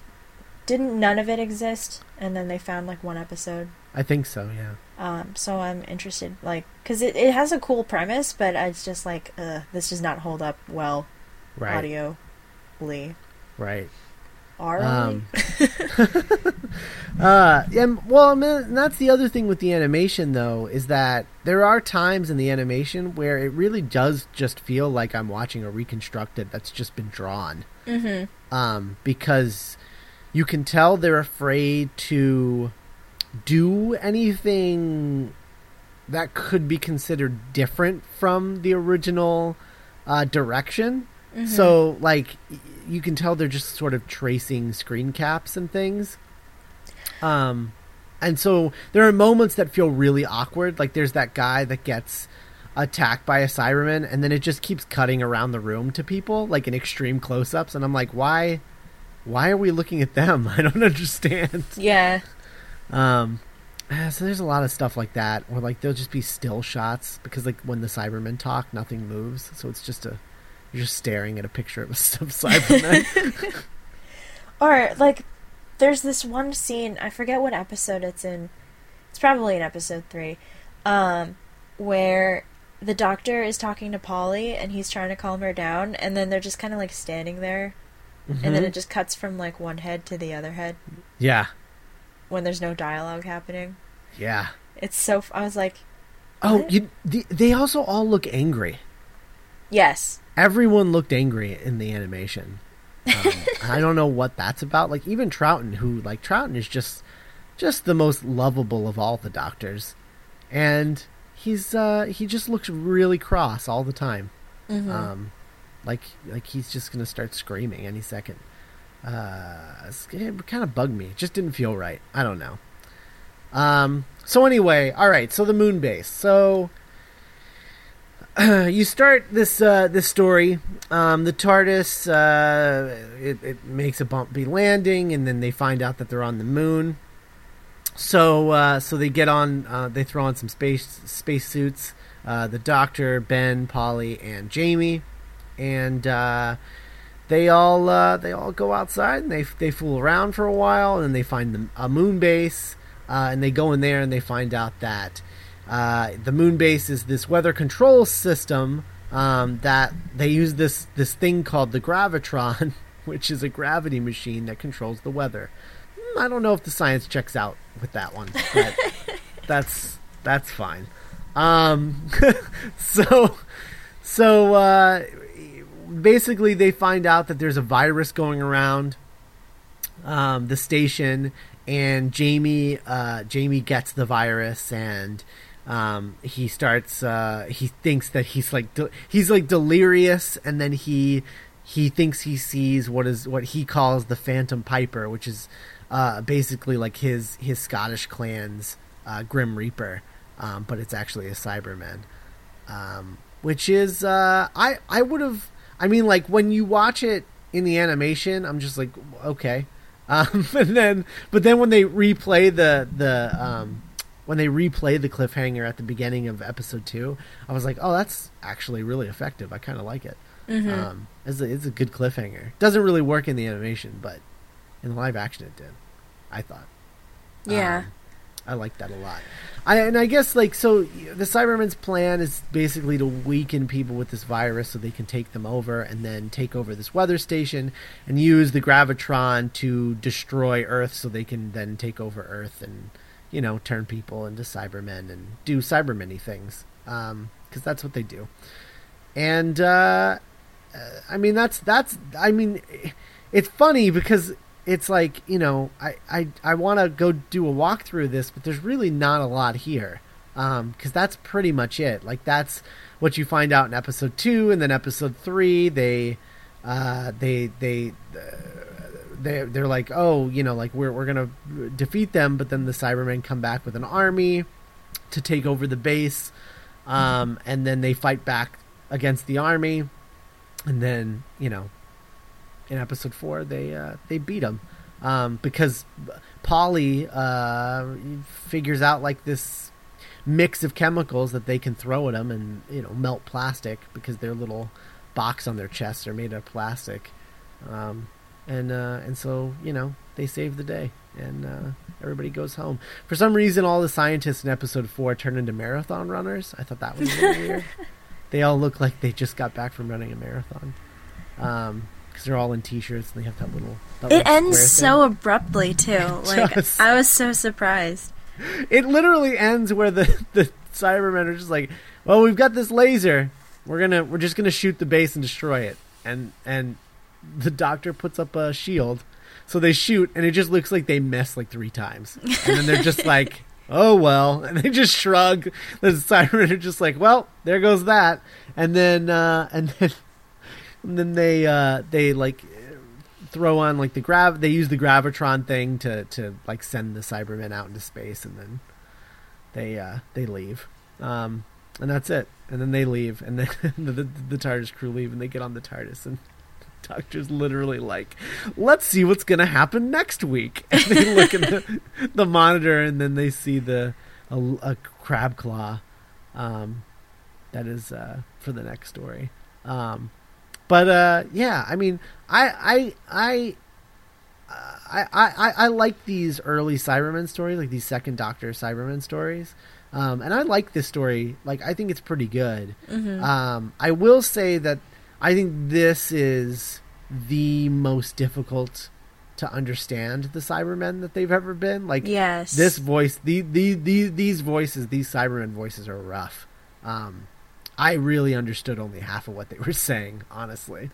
didn't 0.70 1.00
none 1.00 1.18
of 1.18 1.28
it 1.28 1.40
exist? 1.40 2.04
And 2.20 2.36
then 2.36 2.48
they 2.48 2.60
found 2.60 2.86
like 2.86 3.04
one 3.04 3.18
episode. 3.18 3.70
I 3.94 4.04
think 4.04 4.28
so. 4.28 4.52
Yeah. 4.56 4.76
Um, 5.00 5.36
so 5.36 5.60
I'm 5.62 5.84
interested, 5.88 6.36
like, 6.44 6.66
because 6.84 7.02
it, 7.02 7.16
it 7.16 7.34
has 7.34 7.52
a 7.52 7.60
cool 7.60 7.84
premise, 7.84 8.34
but 8.34 8.56
it's 8.56 8.86
just 8.86 9.04
like, 9.04 9.34
uh, 9.36 9.62
this 9.74 9.90
does 9.90 10.02
not 10.02 10.20
hold 10.20 10.42
up 10.44 10.60
well 10.70 11.08
Right. 11.58 11.76
audio 11.76 12.18
Right. 13.58 13.90
Orally. 14.60 14.86
Um, 14.86 15.28
uh, 17.20 17.64
and 17.76 18.06
well, 18.06 18.30
I 18.30 18.36
mean, 18.36 18.74
that's 18.76 18.98
the 18.98 19.10
other 19.10 19.28
thing 19.28 19.48
with 19.48 19.60
the 19.60 19.74
animation, 19.74 20.34
though, 20.34 20.68
is 20.68 20.88
that 20.88 21.26
there 21.46 21.66
are 21.66 21.82
times 21.82 22.30
in 22.30 22.38
the 22.38 22.52
animation 22.52 23.16
where 23.16 23.40
it 23.40 23.52
really 23.54 23.82
does 23.82 24.28
just 24.34 24.60
feel 24.60 24.90
like 24.90 25.16
I'm 25.16 25.30
watching 25.30 25.64
a 25.64 25.72
reconstructed 25.72 26.52
that's 26.52 26.70
just 26.70 26.96
been 26.96 27.10
drawn. 27.10 27.66
mm-hmm. 27.88 28.26
Um, 28.54 28.98
because 29.04 29.78
you 30.34 30.46
can 30.46 30.64
tell 30.64 30.98
they're 30.98 31.20
afraid 31.20 31.90
to 31.98 32.72
do 33.46 33.96
anything 33.96 35.34
that 36.08 36.34
could 36.34 36.68
be 36.68 36.78
considered 36.78 37.54
different 37.54 38.04
from 38.06 38.62
the 38.62 38.74
original 38.74 39.56
uh, 40.08 40.26
direction. 40.26 41.08
So, 41.46 41.96
like, 42.00 42.38
you 42.88 43.02
can 43.02 43.16
tell 43.16 43.36
they're 43.36 43.48
just 43.48 43.76
sort 43.76 43.94
of 43.94 44.08
tracing 44.08 44.74
screen 44.74 45.14
caps 45.14 45.56
and 45.56 45.72
things. 45.72 46.18
Um, 47.22 47.74
and 48.20 48.40
so 48.40 48.74
there 48.94 49.08
are 49.08 49.12
moments 49.12 49.54
that 49.56 49.70
feel 49.70 49.92
really 49.92 50.26
awkward. 50.26 50.80
Like, 50.80 50.94
there's 50.94 51.12
that 51.12 51.36
guy 51.36 51.66
that 51.66 51.84
gets 51.84 52.28
attacked 52.76 53.28
by 53.28 53.40
a 53.40 53.46
Cyberman, 53.46 54.12
and 54.12 54.24
then 54.24 54.32
it 54.32 54.40
just 54.40 54.64
keeps 54.64 54.86
cutting 54.86 55.22
around 55.22 55.52
the 55.52 55.60
room 55.60 55.92
to 55.92 56.04
people, 56.04 56.48
like 56.48 56.68
in 56.68 56.74
extreme 56.74 57.20
close-ups. 57.20 57.76
And 57.76 57.86
I'm 57.86 57.94
like, 57.94 58.12
why? 58.12 58.62
Why 59.30 59.50
are 59.50 59.58
we 59.58 59.72
looking 59.72 60.02
at 60.02 60.14
them? 60.16 60.48
I 60.58 60.62
don't 60.62 60.84
understand. 60.84 61.64
Yeah. 61.78 62.22
Um, 62.92 63.40
uh, 63.90 64.10
so 64.10 64.26
there's 64.26 64.40
a 64.40 64.46
lot 64.46 64.64
of 64.64 64.72
stuff 64.72 64.98
like 64.98 65.14
that, 65.14 65.44
or 65.52 65.60
like 65.60 65.82
there'll 65.82 65.96
just 65.96 66.12
be 66.12 66.22
still 66.22 66.62
shots 66.62 67.20
because 67.24 67.46
like 67.46 67.62
when 67.62 67.82
the 67.82 67.88
Cybermen 67.88 68.38
talk, 68.38 68.74
nothing 68.74 69.08
moves, 69.08 69.52
so 69.56 69.70
it's 69.70 69.84
just 69.84 70.06
a 70.06 70.20
you're 70.72 70.84
just 70.84 70.98
staring 70.98 71.40
at 71.40 71.46
a 71.46 71.50
picture 71.50 71.82
of 71.82 71.90
a 71.90 71.94
of 71.94 72.30
Cybermen. 72.30 73.64
Or 74.62 74.90
like, 74.98 75.26
there's 75.78 76.02
this 76.02 76.26
one 76.26 76.54
scene. 76.54 76.98
I 77.02 77.10
forget 77.10 77.42
what 77.42 77.54
episode 77.54 78.04
it's 78.04 78.26
in. 78.26 78.50
It's 79.10 79.20
probably 79.20 79.56
in 79.56 79.62
episode 79.62 80.04
three, 80.10 80.38
um, 80.86 81.38
where 81.78 82.46
the 82.82 82.94
doctor 82.94 83.42
is 83.42 83.58
talking 83.58 83.92
to 83.94 84.00
Polly 84.00 84.54
and 84.56 84.72
he's 84.72 84.90
trying 84.90 85.10
to 85.10 85.16
calm 85.16 85.42
her 85.42 85.54
down, 85.54 85.96
and 85.96 86.16
then 86.16 86.30
they're 86.30 86.40
just 86.40 86.60
kind 86.60 86.74
of 86.74 86.80
like 86.80 86.92
standing 86.92 87.40
there, 87.40 87.74
and 88.30 88.54
then 88.56 88.64
Mhm. 88.64 88.68
it 88.68 88.74
just 88.74 88.90
cuts 88.90 89.16
from 89.16 89.38
like 89.38 89.60
one 89.60 89.80
head 89.80 90.06
to 90.06 90.18
the 90.18 90.34
other 90.34 90.52
head 90.52 90.76
yeah, 91.18 91.48
when 92.30 92.44
there's 92.44 92.62
no 92.62 92.74
dialogue 92.74 93.24
happening. 93.26 93.76
yeah. 94.18 94.48
It's 94.78 94.98
so. 94.98 95.18
F- 95.18 95.32
I 95.34 95.42
was 95.42 95.56
like, 95.58 95.76
Oh, 96.42 96.60
What? 96.60 96.72
you, 96.72 96.90
the, 97.04 97.26
they 97.30 97.52
also 97.52 97.82
all 97.84 98.08
look 98.08 98.26
angry. 98.34 98.80
yes, 99.70 100.20
Everyone 100.38 100.94
looked 100.94 101.12
angry 101.12 101.60
in 101.62 101.80
the 101.80 101.92
animation. 101.94 102.60
Um, 103.08 103.34
I 103.64 103.80
don't 103.82 103.96
know 103.96 104.08
what 104.08 104.38
that's 104.38 104.62
about. 104.62 104.90
Like 104.90 105.06
even 105.06 105.30
Troughton, 105.30 105.76
who 105.76 106.00
like 106.02 106.22
Troughton 106.24 106.56
is 106.56 106.68
just 106.68 107.04
just 107.58 107.84
the 107.84 107.94
most 107.94 108.24
lovable 108.24 108.88
of 108.88 108.98
all 108.98 109.18
the 109.18 109.30
doctors, 109.30 109.96
and 110.50 111.04
he's 111.34 111.76
uh 111.76 112.04
he 112.06 112.26
just 112.26 112.48
looks 112.48 112.70
really 112.70 113.18
cross 113.18 113.68
all 113.68 113.84
the 113.84 113.92
time. 113.92 114.30
Mhm. 114.70 114.90
Um, 114.90 115.32
like 115.90 116.02
like 116.28 116.46
he's 116.46 116.72
just 116.72 116.92
gonna 116.92 117.06
start 117.06 117.34
screaming 117.34 117.88
any 117.88 118.02
second. 118.02 118.38
Uh, 119.04 119.92
it 120.12 120.46
kind 120.46 120.62
of 120.62 120.76
bugged 120.76 120.94
me. 120.94 121.06
It 121.06 121.16
just 121.16 121.34
didn't 121.34 121.54
feel 121.54 121.76
right. 121.76 122.00
I 122.14 122.22
don't 122.22 122.38
know. 122.38 122.60
Um. 123.52 124.06
So 124.24 124.46
anyway, 124.46 124.92
all 124.92 125.10
right. 125.10 125.34
So 125.34 125.46
the 125.46 125.54
moon 125.54 125.80
base. 125.80 126.06
So 126.06 126.70
you 128.40 128.86
start 128.86 129.26
this 129.32 129.62
uh, 129.62 129.88
this 129.88 130.08
story. 130.08 130.60
Um, 130.92 131.24
the 131.24 131.34
TARDIS 131.34 132.08
uh, 132.08 132.96
it, 133.20 133.44
it 133.44 133.64
makes 133.64 134.00
a 134.00 134.06
bumpy 134.06 134.46
landing, 134.46 135.12
and 135.12 135.26
then 135.26 135.40
they 135.40 135.50
find 135.50 135.82
out 135.82 135.98
that 135.98 136.10
they're 136.10 136.22
on 136.22 136.38
the 136.38 136.44
moon. 136.44 136.98
So 137.96 138.52
uh, 138.52 138.80
so 138.80 138.96
they 138.96 139.10
get 139.10 139.28
on. 139.28 139.66
Uh, 139.66 139.90
they 139.90 140.04
throw 140.04 140.24
on 140.26 140.36
some 140.36 140.50
space 140.50 141.02
space 141.06 141.48
suits. 141.48 141.94
Uh, 142.24 142.46
the 142.46 142.60
Doctor, 142.60 143.20
Ben, 143.20 143.66
Polly, 143.66 144.20
and 144.20 144.50
Jamie, 144.52 145.02
and 145.60 146.08
uh, 146.08 146.56
they 147.28 147.50
all 147.50 147.90
uh, 147.90 148.18
they 148.18 148.32
all 148.32 148.52
go 148.52 148.74
outside 148.74 149.24
and 149.24 149.32
they 149.32 149.44
they 149.44 149.72
fool 149.72 150.00
around 150.00 150.34
for 150.34 150.46
a 150.46 150.54
while, 150.54 150.96
and 150.96 151.04
then 151.04 151.14
they 151.14 151.24
find 151.24 151.54
the, 151.54 151.68
a 151.76 151.88
moon 151.88 152.20
base, 152.20 152.76
uh, 153.08 153.30
and 153.32 153.44
they 153.44 153.52
go 153.52 153.72
in 153.72 153.82
there 153.82 154.02
and 154.02 154.12
they 154.12 154.20
find 154.20 154.54
out 154.54 154.80
that 154.80 155.22
uh, 155.70 156.12
the 156.24 156.32
moon 156.32 156.58
base 156.58 156.90
is 156.90 157.04
this 157.04 157.30
weather 157.30 157.54
control 157.54 158.04
system 158.06 158.84
um, 159.12 159.60
that 159.60 159.94
they 160.16 160.28
use 160.28 160.56
this 160.56 160.88
this 160.96 161.14
thing 161.14 161.44
called 161.44 161.72
the 161.72 161.80
gravitron, 161.80 162.74
which 163.06 163.30
is 163.30 163.44
a 163.44 163.50
gravity 163.50 164.00
machine 164.00 164.46
that 164.48 164.60
controls 164.60 165.02
the 165.02 165.12
weather. 165.12 165.50
Hmm, 166.00 166.20
I 166.20 166.28
don't 166.28 166.42
know 166.42 166.54
if 166.54 166.64
the 166.64 166.72
science 166.72 167.08
checks 167.08 167.36
out 167.36 167.58
with 167.80 167.92
that 167.92 168.16
one, 168.16 168.30
but 168.54 168.76
that's 169.48 170.00
that's 170.24 170.50
fine. 170.50 170.88
Um, 171.36 172.08
so 172.78 173.38
so 174.02 174.56
uh, 174.56 175.04
basically, 175.90 176.54
they 176.54 176.72
find 176.72 177.06
out 177.06 177.28
that 177.28 177.40
there's 177.40 177.58
a 177.58 177.62
virus 177.62 178.12
going 178.12 178.42
around 178.42 178.96
um, 180.04 180.48
the 180.48 180.58
station, 180.58 181.32
and 181.68 182.12
Jamie 182.12 182.80
uh, 182.86 183.24
Jamie 183.24 183.62
gets 183.62 183.92
the 183.92 184.06
virus, 184.06 184.72
and 184.72 185.24
um, 185.70 186.16
he 186.24 186.48
starts 186.48 187.04
uh, 187.04 187.48
he 187.50 187.68
thinks 187.68 188.10
that 188.10 188.26
he's 188.28 188.52
like 188.52 188.74
de- 188.74 188.90
he's 189.08 189.30
like 189.30 189.48
delirious 189.48 190.36
and 190.44 190.60
then 190.60 190.72
he 190.72 191.24
he 191.64 191.90
thinks 191.90 192.22
he 192.22 192.38
sees 192.38 192.90
what 192.90 193.06
is 193.06 193.28
what 193.28 193.44
he 193.44 193.64
calls 193.64 194.06
the 194.06 194.16
phantom 194.16 194.64
piper 194.64 195.08
which 195.08 195.28
is 195.28 195.48
uh, 195.92 196.22
basically 196.22 196.76
like 196.76 196.98
his 196.98 197.36
his 197.36 197.60
scottish 197.60 198.08
clan's 198.08 198.78
uh, 199.06 199.22
grim 199.22 199.56
reaper 199.56 200.02
um, 200.40 200.66
but 200.68 200.80
it's 200.80 200.94
actually 200.94 201.28
a 201.28 201.34
cyberman. 201.34 202.00
Um, 202.68 203.18
which 203.42 203.70
is 203.70 204.04
uh, 204.04 204.48
i 204.56 204.78
i 204.90 205.02
would 205.04 205.22
have 205.22 205.52
i 205.80 205.88
mean 205.88 206.06
like 206.06 206.28
when 206.28 206.52
you 206.52 206.66
watch 206.66 207.04
it 207.04 207.24
in 207.54 207.64
the 207.64 207.78
animation 207.78 208.46
i'm 208.46 208.60
just 208.60 208.78
like 208.78 208.90
okay 209.24 209.66
um, 210.08 210.48
and 210.58 210.76
then 210.76 211.06
but 211.32 211.44
then 211.44 211.60
when 211.60 211.70
they 211.70 211.84
replay 211.84 212.54
the 212.54 212.88
the 212.96 213.32
um, 213.40 213.84
when 214.30 214.38
they 214.38 214.46
replay 214.46 215.02
the 215.02 215.10
cliffhanger 215.10 215.68
at 215.68 215.78
the 215.78 215.84
beginning 215.84 216.28
of 216.28 216.40
episode 216.40 216.86
two, 216.86 217.18
I 217.48 217.54
was 217.54 217.66
like, 217.66 217.80
oh, 217.82 217.94
that's 217.94 218.30
actually 218.44 218.84
really 218.84 219.08
effective. 219.08 219.52
I 219.52 219.58
kind 219.58 219.80
of 219.80 219.86
like 219.86 220.06
it. 220.06 220.18
Mm-hmm. 220.48 220.70
Um, 220.70 221.08
it's, 221.26 221.42
a, 221.42 221.46
it's 221.46 221.66
a 221.66 221.72
good 221.72 221.92
cliffhanger. 221.92 222.52
Doesn't 222.60 222.84
really 222.84 223.02
work 223.02 223.28
in 223.28 223.36
the 223.36 223.48
animation, 223.48 223.98
but 224.00 224.20
in 224.84 224.96
live 224.96 225.16
action 225.16 225.48
it 225.48 225.56
did. 225.56 225.72
I 226.32 226.44
thought. 226.44 226.68
Yeah. 227.44 227.78
Um, 227.78 227.92
I 228.50 228.54
like 228.56 228.78
that 228.80 228.92
a 228.92 228.96
lot. 228.96 229.22
I, 229.66 229.78
and 229.80 229.98
I 229.98 230.06
guess 230.06 230.36
like 230.36 230.56
so, 230.56 230.84
the 230.84 231.26
Cybermen's 231.26 231.76
plan 231.76 232.20
is 232.22 232.42
basically 232.52 232.98
to 232.98 233.06
weaken 233.06 233.68
people 233.68 233.96
with 233.96 234.10
this 234.10 234.24
virus 234.24 234.70
so 234.70 234.80
they 234.80 234.92
can 234.92 235.06
take 235.06 235.32
them 235.32 235.46
over, 235.46 235.82
and 235.82 236.04
then 236.04 236.30
take 236.30 236.56
over 236.56 236.74
this 236.74 236.94
weather 236.94 237.18
station 237.18 237.72
and 238.08 238.20
use 238.20 238.52
the 238.52 238.62
gravitron 238.62 239.54
to 239.54 239.96
destroy 239.96 240.64
Earth, 240.64 240.94
so 240.94 241.08
they 241.08 241.24
can 241.24 241.52
then 241.52 241.78
take 241.78 242.00
over 242.00 242.24
Earth 242.24 242.62
and 242.62 242.90
you 243.32 243.42
know, 243.42 243.60
turn 243.60 243.86
people 243.86 244.26
into 244.26 244.42
Cybermen 244.44 245.10
and 245.12 245.38
do 245.46 245.60
Cybermany 245.60 246.20
things. 246.20 246.66
Because 246.86 247.12
um, 247.12 247.30
that's 247.64 247.84
what 247.84 247.94
they 247.94 248.04
do. 248.04 248.28
And, 249.16 249.60
uh, 249.60 250.20
I 251.10 251.18
mean, 251.18 251.36
that's, 251.36 251.60
that's, 251.60 251.98
I 252.18 252.32
mean, 252.32 252.62
it's 253.32 253.48
funny 253.48 253.90
because 253.90 254.34
it's 254.70 254.88
like, 254.88 255.24
you 255.26 255.40
know, 255.40 255.72
I, 255.82 255.96
I, 256.08 256.28
I 256.44 256.54
want 256.54 256.80
to 256.80 256.90
go 256.90 257.12
do 257.12 257.48
a 257.48 257.52
walkthrough 257.52 258.06
of 258.06 258.12
this, 258.12 258.30
but 258.30 258.44
there's 258.44 258.60
really 258.60 258.92
not 258.92 259.20
a 259.20 259.26
lot 259.26 259.56
here. 259.56 260.00
Because 260.36 260.60
um, 260.60 260.92
that's 260.94 261.18
pretty 261.24 261.52
much 261.52 261.80
it. 261.80 262.04
Like, 262.04 262.24
that's 262.24 262.62
what 263.00 263.18
you 263.18 263.26
find 263.26 263.52
out 263.52 263.66
in 263.66 263.74
episode 263.74 264.16
two, 264.16 264.52
and 264.52 264.62
then 264.62 264.70
episode 264.70 265.18
three, 265.18 265.70
they, 265.70 266.20
uh, 266.64 267.12
they, 267.18 267.48
they, 267.60 267.94
uh, 268.16 268.20
they 269.20 269.44
they're 269.44 269.68
like, 269.68 269.90
oh, 269.94 270.30
you 270.30 270.44
know, 270.44 270.54
like 270.54 270.72
we're 270.74 270.92
we're 270.92 271.06
gonna 271.06 271.30
defeat 271.76 272.14
them, 272.14 272.38
but 272.38 272.50
then 272.50 272.66
the 272.66 272.72
Cybermen 272.72 273.24
come 273.24 273.42
back 273.42 273.66
with 273.66 273.76
an 273.76 273.84
army 273.84 274.46
to 275.10 275.20
take 275.20 275.48
over 275.48 275.66
the 275.66 275.76
base, 275.76 276.32
um, 276.86 277.40
and 277.44 277.66
then 277.66 277.82
they 277.82 277.94
fight 277.94 278.24
back 278.24 278.60
against 278.90 279.26
the 279.26 279.40
army, 279.40 279.90
and 280.66 280.82
then 280.82 281.24
you 281.40 281.50
know, 281.50 281.70
in 282.70 282.78
episode 282.78 283.14
four 283.14 283.44
they 283.44 283.76
uh, 283.76 283.96
they 284.08 284.18
beat 284.18 284.42
them 284.42 284.60
um, 285.02 285.40
because 285.42 285.86
Polly 286.44 287.08
uh, 287.12 287.96
figures 288.48 288.82
out 288.82 289.02
like 289.02 289.24
this 289.26 289.72
mix 290.26 290.64
of 290.64 290.76
chemicals 290.76 291.32
that 291.32 291.46
they 291.46 291.58
can 291.58 291.74
throw 291.74 292.08
at 292.10 292.14
them 292.14 292.32
and 292.32 292.62
you 292.70 292.82
know 292.82 292.90
melt 292.90 293.26
plastic 293.26 293.80
because 293.94 294.18
their 294.18 294.34
little 294.34 294.70
box 295.16 295.48
on 295.48 295.58
their 295.58 295.68
chests 295.68 296.08
are 296.08 296.14
made 296.14 296.34
of 296.34 296.46
plastic. 296.46 297.12
Um, 297.68 298.08
and 298.48 298.72
uh, 298.72 299.02
and 299.06 299.18
so 299.18 299.54
you 299.64 299.74
know 299.74 299.96
they 300.16 300.28
save 300.28 300.58
the 300.58 300.64
day 300.64 300.92
and 301.18 301.46
uh, 301.46 301.72
everybody 302.02 302.30
goes 302.30 302.56
home. 302.56 302.80
For 303.08 303.16
some 303.16 303.34
reason, 303.34 303.66
all 303.66 303.82
the 303.82 303.90
scientists 303.90 304.44
in 304.44 304.50
episode 304.50 304.90
four 304.90 305.16
turn 305.16 305.38
into 305.38 305.54
marathon 305.54 306.08
runners. 306.08 306.56
I 306.58 306.64
thought 306.64 306.80
that 306.80 306.98
was 306.98 307.16
weird. 307.18 307.64
They 308.32 308.44
all 308.44 308.60
look 308.60 308.80
like 308.80 309.02
they 309.02 309.12
just 309.12 309.36
got 309.36 309.56
back 309.56 309.74
from 309.74 309.90
running 309.90 310.12
a 310.12 310.16
marathon 310.16 310.76
because 312.10 312.26
they're 312.26 312.38
all 312.38 312.54
in 312.54 312.62
t-shirts 312.62 313.12
and 313.14 313.24
they 313.24 313.26
have 313.26 313.38
that 313.40 313.54
little. 313.54 313.78
That 314.02 314.12
it 314.12 314.28
ends 314.28 314.72
so 314.72 315.02
abruptly 315.04 315.74
too. 315.74 315.98
Like 316.26 316.54
does. 316.54 316.80
I 316.80 316.96
was 316.96 317.10
so 317.10 317.34
surprised. 317.34 318.12
It 318.70 318.86
literally 318.86 319.38
ends 319.38 319.74
where 319.74 319.92
the 319.92 320.26
the 320.34 320.52
Cybermen 320.74 321.26
are 321.26 321.36
just 321.36 321.50
like, 321.50 321.70
"Well, 322.06 322.22
we've 322.22 322.36
got 322.36 322.54
this 322.54 322.72
laser. 322.72 323.32
We're 323.66 323.80
gonna 323.80 324.04
we're 324.04 324.18
just 324.18 324.36
gonna 324.36 324.52
shoot 324.52 324.80
the 324.80 324.86
base 324.86 325.16
and 325.16 325.22
destroy 325.22 325.62
it." 325.62 325.78
And 326.06 326.32
and 326.46 326.78
the 327.38 327.52
doctor 327.52 327.94
puts 327.94 328.20
up 328.20 328.36
a 328.36 328.54
shield. 328.54 329.04
So 329.46 329.60
they 329.60 329.74
shoot, 329.74 330.12
and 330.14 330.26
it 330.26 330.32
just 330.32 330.52
looks 330.52 330.72
like 330.72 330.86
they 330.86 331.00
miss 331.00 331.36
like 331.36 331.50
three 331.50 331.72
times. 331.72 332.20
And 332.22 332.58
then 332.58 332.66
they're 332.68 332.84
just 332.84 333.06
like, 333.06 333.42
oh, 333.70 333.96
well. 333.96 334.44
And 334.44 334.58
they 334.58 334.70
just 334.70 334.96
shrug. 334.96 335.50
The 335.82 335.98
siren 335.98 336.52
are 336.52 336.58
just 336.58 336.80
like, 336.80 337.00
well, 337.00 337.28
there 337.46 337.60
goes 337.60 337.86
that. 337.86 338.22
And 338.56 338.76
then, 338.76 339.10
uh, 339.10 339.50
and 339.52 339.70
then, 339.80 339.92
and 340.84 340.98
then 340.98 341.14
they, 341.14 341.46
uh, 341.46 341.84
they 341.90 342.14
like 342.14 342.44
throw 343.32 343.60
on 343.60 343.78
like 343.78 343.94
the 343.94 344.02
grav, 344.02 344.42
they 344.42 344.50
use 344.50 344.70
the 344.70 344.78
gravitron 344.78 345.46
thing 345.46 345.78
to, 345.80 346.06
to 346.06 346.36
like 346.48 346.64
send 346.64 346.96
the 346.96 347.02
Cybermen 347.02 347.52
out 347.52 347.68
into 347.68 347.80
space. 347.80 348.26
And 348.26 348.38
then 348.38 348.60
they, 349.54 349.78
uh, 349.78 350.00
they 350.14 350.26
leave. 350.26 350.68
Um, 351.00 351.46
and 351.80 351.90
that's 351.90 352.10
it. 352.10 352.28
And 352.50 352.62
then 352.62 352.72
they 352.72 352.86
leave, 352.86 353.22
and 353.22 353.40
then 353.40 353.50
the, 353.78 353.92
the, 353.92 354.04
the 354.04 354.38
TARDIS 354.38 354.74
crew 354.74 354.92
leave, 354.92 355.12
and 355.12 355.22
they 355.22 355.28
get 355.28 355.42
on 355.42 355.54
the 355.54 355.62
TARDIS, 355.62 356.06
and 356.06 356.18
doctor's 356.82 357.30
literally 357.30 357.80
like, 357.80 358.16
"Let's 358.58 358.86
see 358.86 359.04
what's 359.04 359.24
gonna 359.24 359.46
happen 359.46 359.92
next 359.92 360.24
week." 360.24 360.66
And 360.72 360.84
they 360.84 361.16
look 361.16 361.34
at 361.34 361.42
the, 361.42 361.82
the 362.14 362.26
monitor, 362.26 362.82
and 362.82 363.00
then 363.00 363.16
they 363.16 363.30
see 363.30 363.60
the 363.60 363.94
a, 364.30 364.40
a 364.62 364.76
crab 364.76 365.38
claw. 365.38 365.82
Um, 366.36 366.84
that 367.52 367.66
is 367.66 367.92
uh, 367.92 368.22
for 368.40 368.52
the 368.52 368.64
next 368.64 368.90
story. 368.90 369.30
Um, 369.66 370.12
but 370.70 370.88
uh, 370.88 371.24
yeah, 371.34 371.66
I 371.68 371.76
mean, 371.76 372.00
I 372.30 372.48
I 372.50 372.94
I. 373.10 373.56
I, 374.92 375.06
I, 375.14 375.54
I 375.56 375.68
like 375.68 376.06
these 376.06 376.42
early 376.42 376.74
Cybermen 376.74 377.30
stories, 377.30 377.60
like 377.60 377.70
these 377.70 377.86
second 377.86 378.18
Doctor 378.18 378.52
Cybermen 378.54 379.04
stories, 379.04 379.54
um, 379.94 380.24
and 380.24 380.34
I 380.34 380.42
like 380.42 380.74
this 380.74 380.88
story. 380.88 381.36
Like 381.46 381.62
I 381.62 381.76
think 381.76 381.92
it's 381.92 382.00
pretty 382.00 382.26
good. 382.26 382.74
Mm-hmm. 382.88 383.24
Um, 383.24 383.74
I 383.80 383.92
will 383.92 384.24
say 384.24 384.58
that 384.58 384.80
I 385.22 385.36
think 385.36 385.70
this 385.70 386.12
is 386.12 386.82
the 387.12 387.70
most 387.70 388.16
difficult 388.16 388.90
to 389.38 389.52
understand 389.54 390.26
the 390.34 390.40
Cybermen 390.40 391.02
that 391.02 391.14
they've 391.14 391.32
ever 391.32 391.54
been. 391.54 391.86
Like 391.88 392.08
Yes. 392.08 392.54
this 392.54 392.80
voice, 392.80 393.20
the, 393.24 393.42
the, 393.42 393.76
the, 393.76 394.08
these 394.08 394.42
voices, 394.42 394.88
these 394.88 395.08
Cybermen 395.08 395.52
voices 395.52 395.88
are 395.88 396.02
rough. 396.02 396.48
Um, 396.84 397.28
I 397.80 397.94
really 397.94 398.36
understood 398.36 398.78
only 398.78 399.00
half 399.00 399.28
of 399.28 399.34
what 399.36 399.50
they 399.50 399.58
were 399.58 399.74
saying, 399.90 400.22
honestly. 400.30 400.92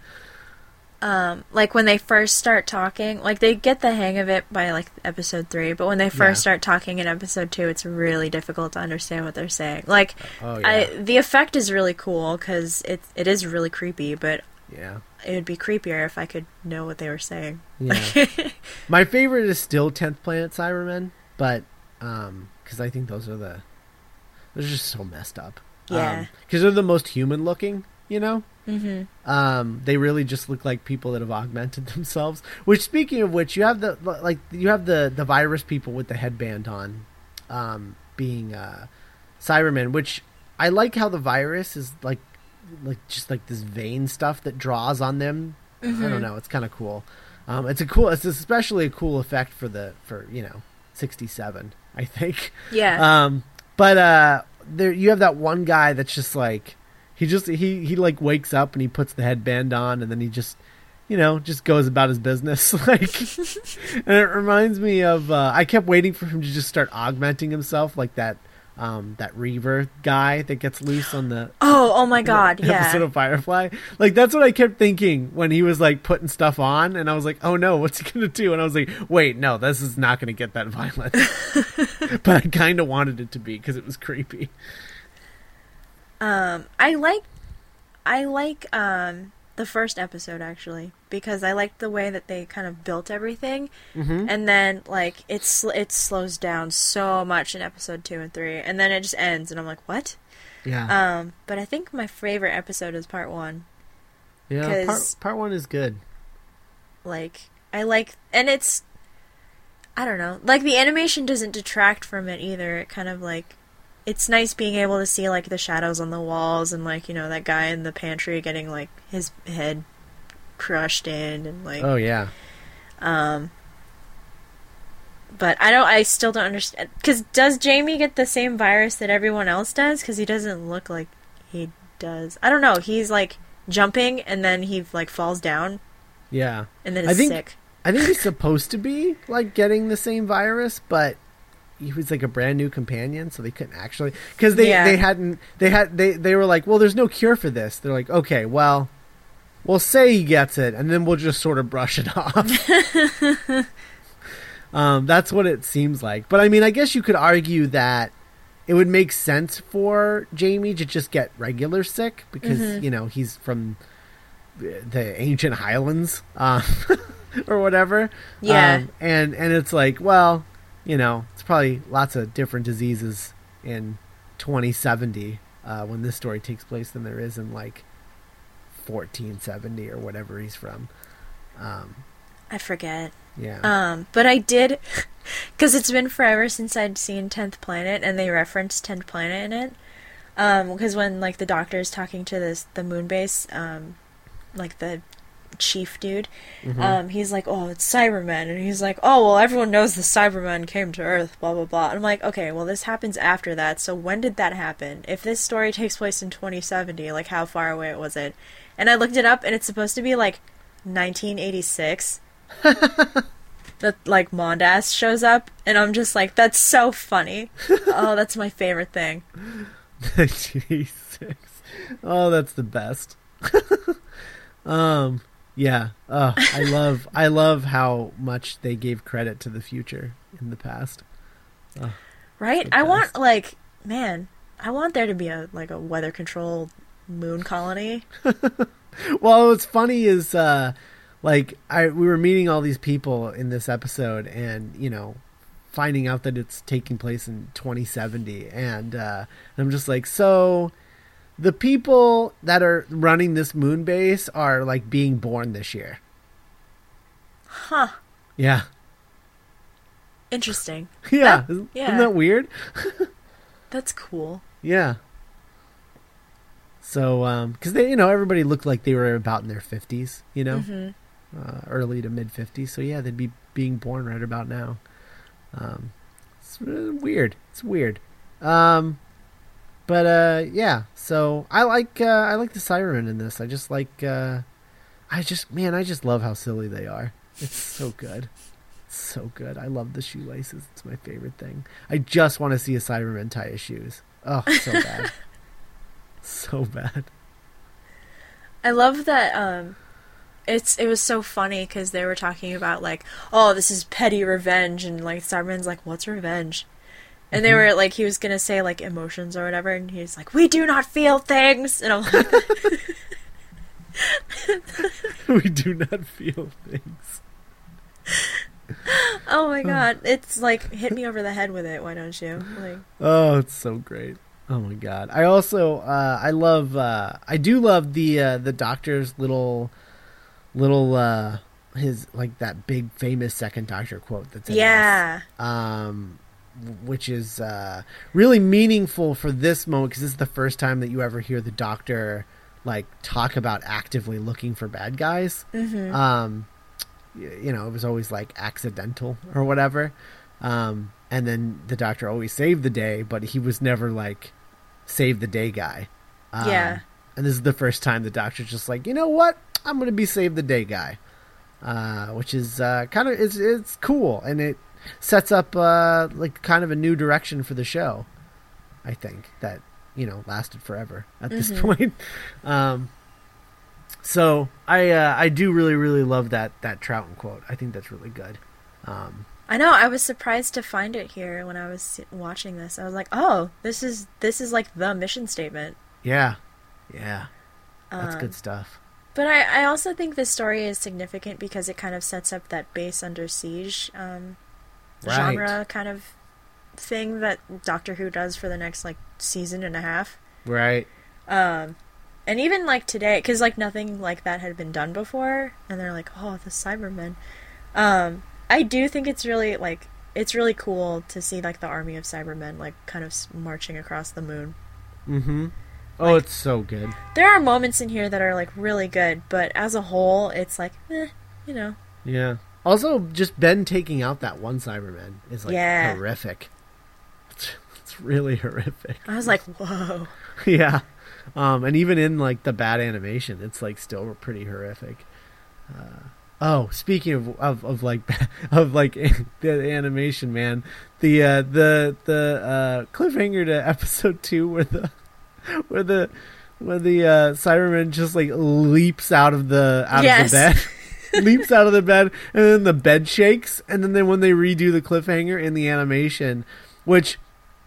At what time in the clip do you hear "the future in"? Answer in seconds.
229.49-230.49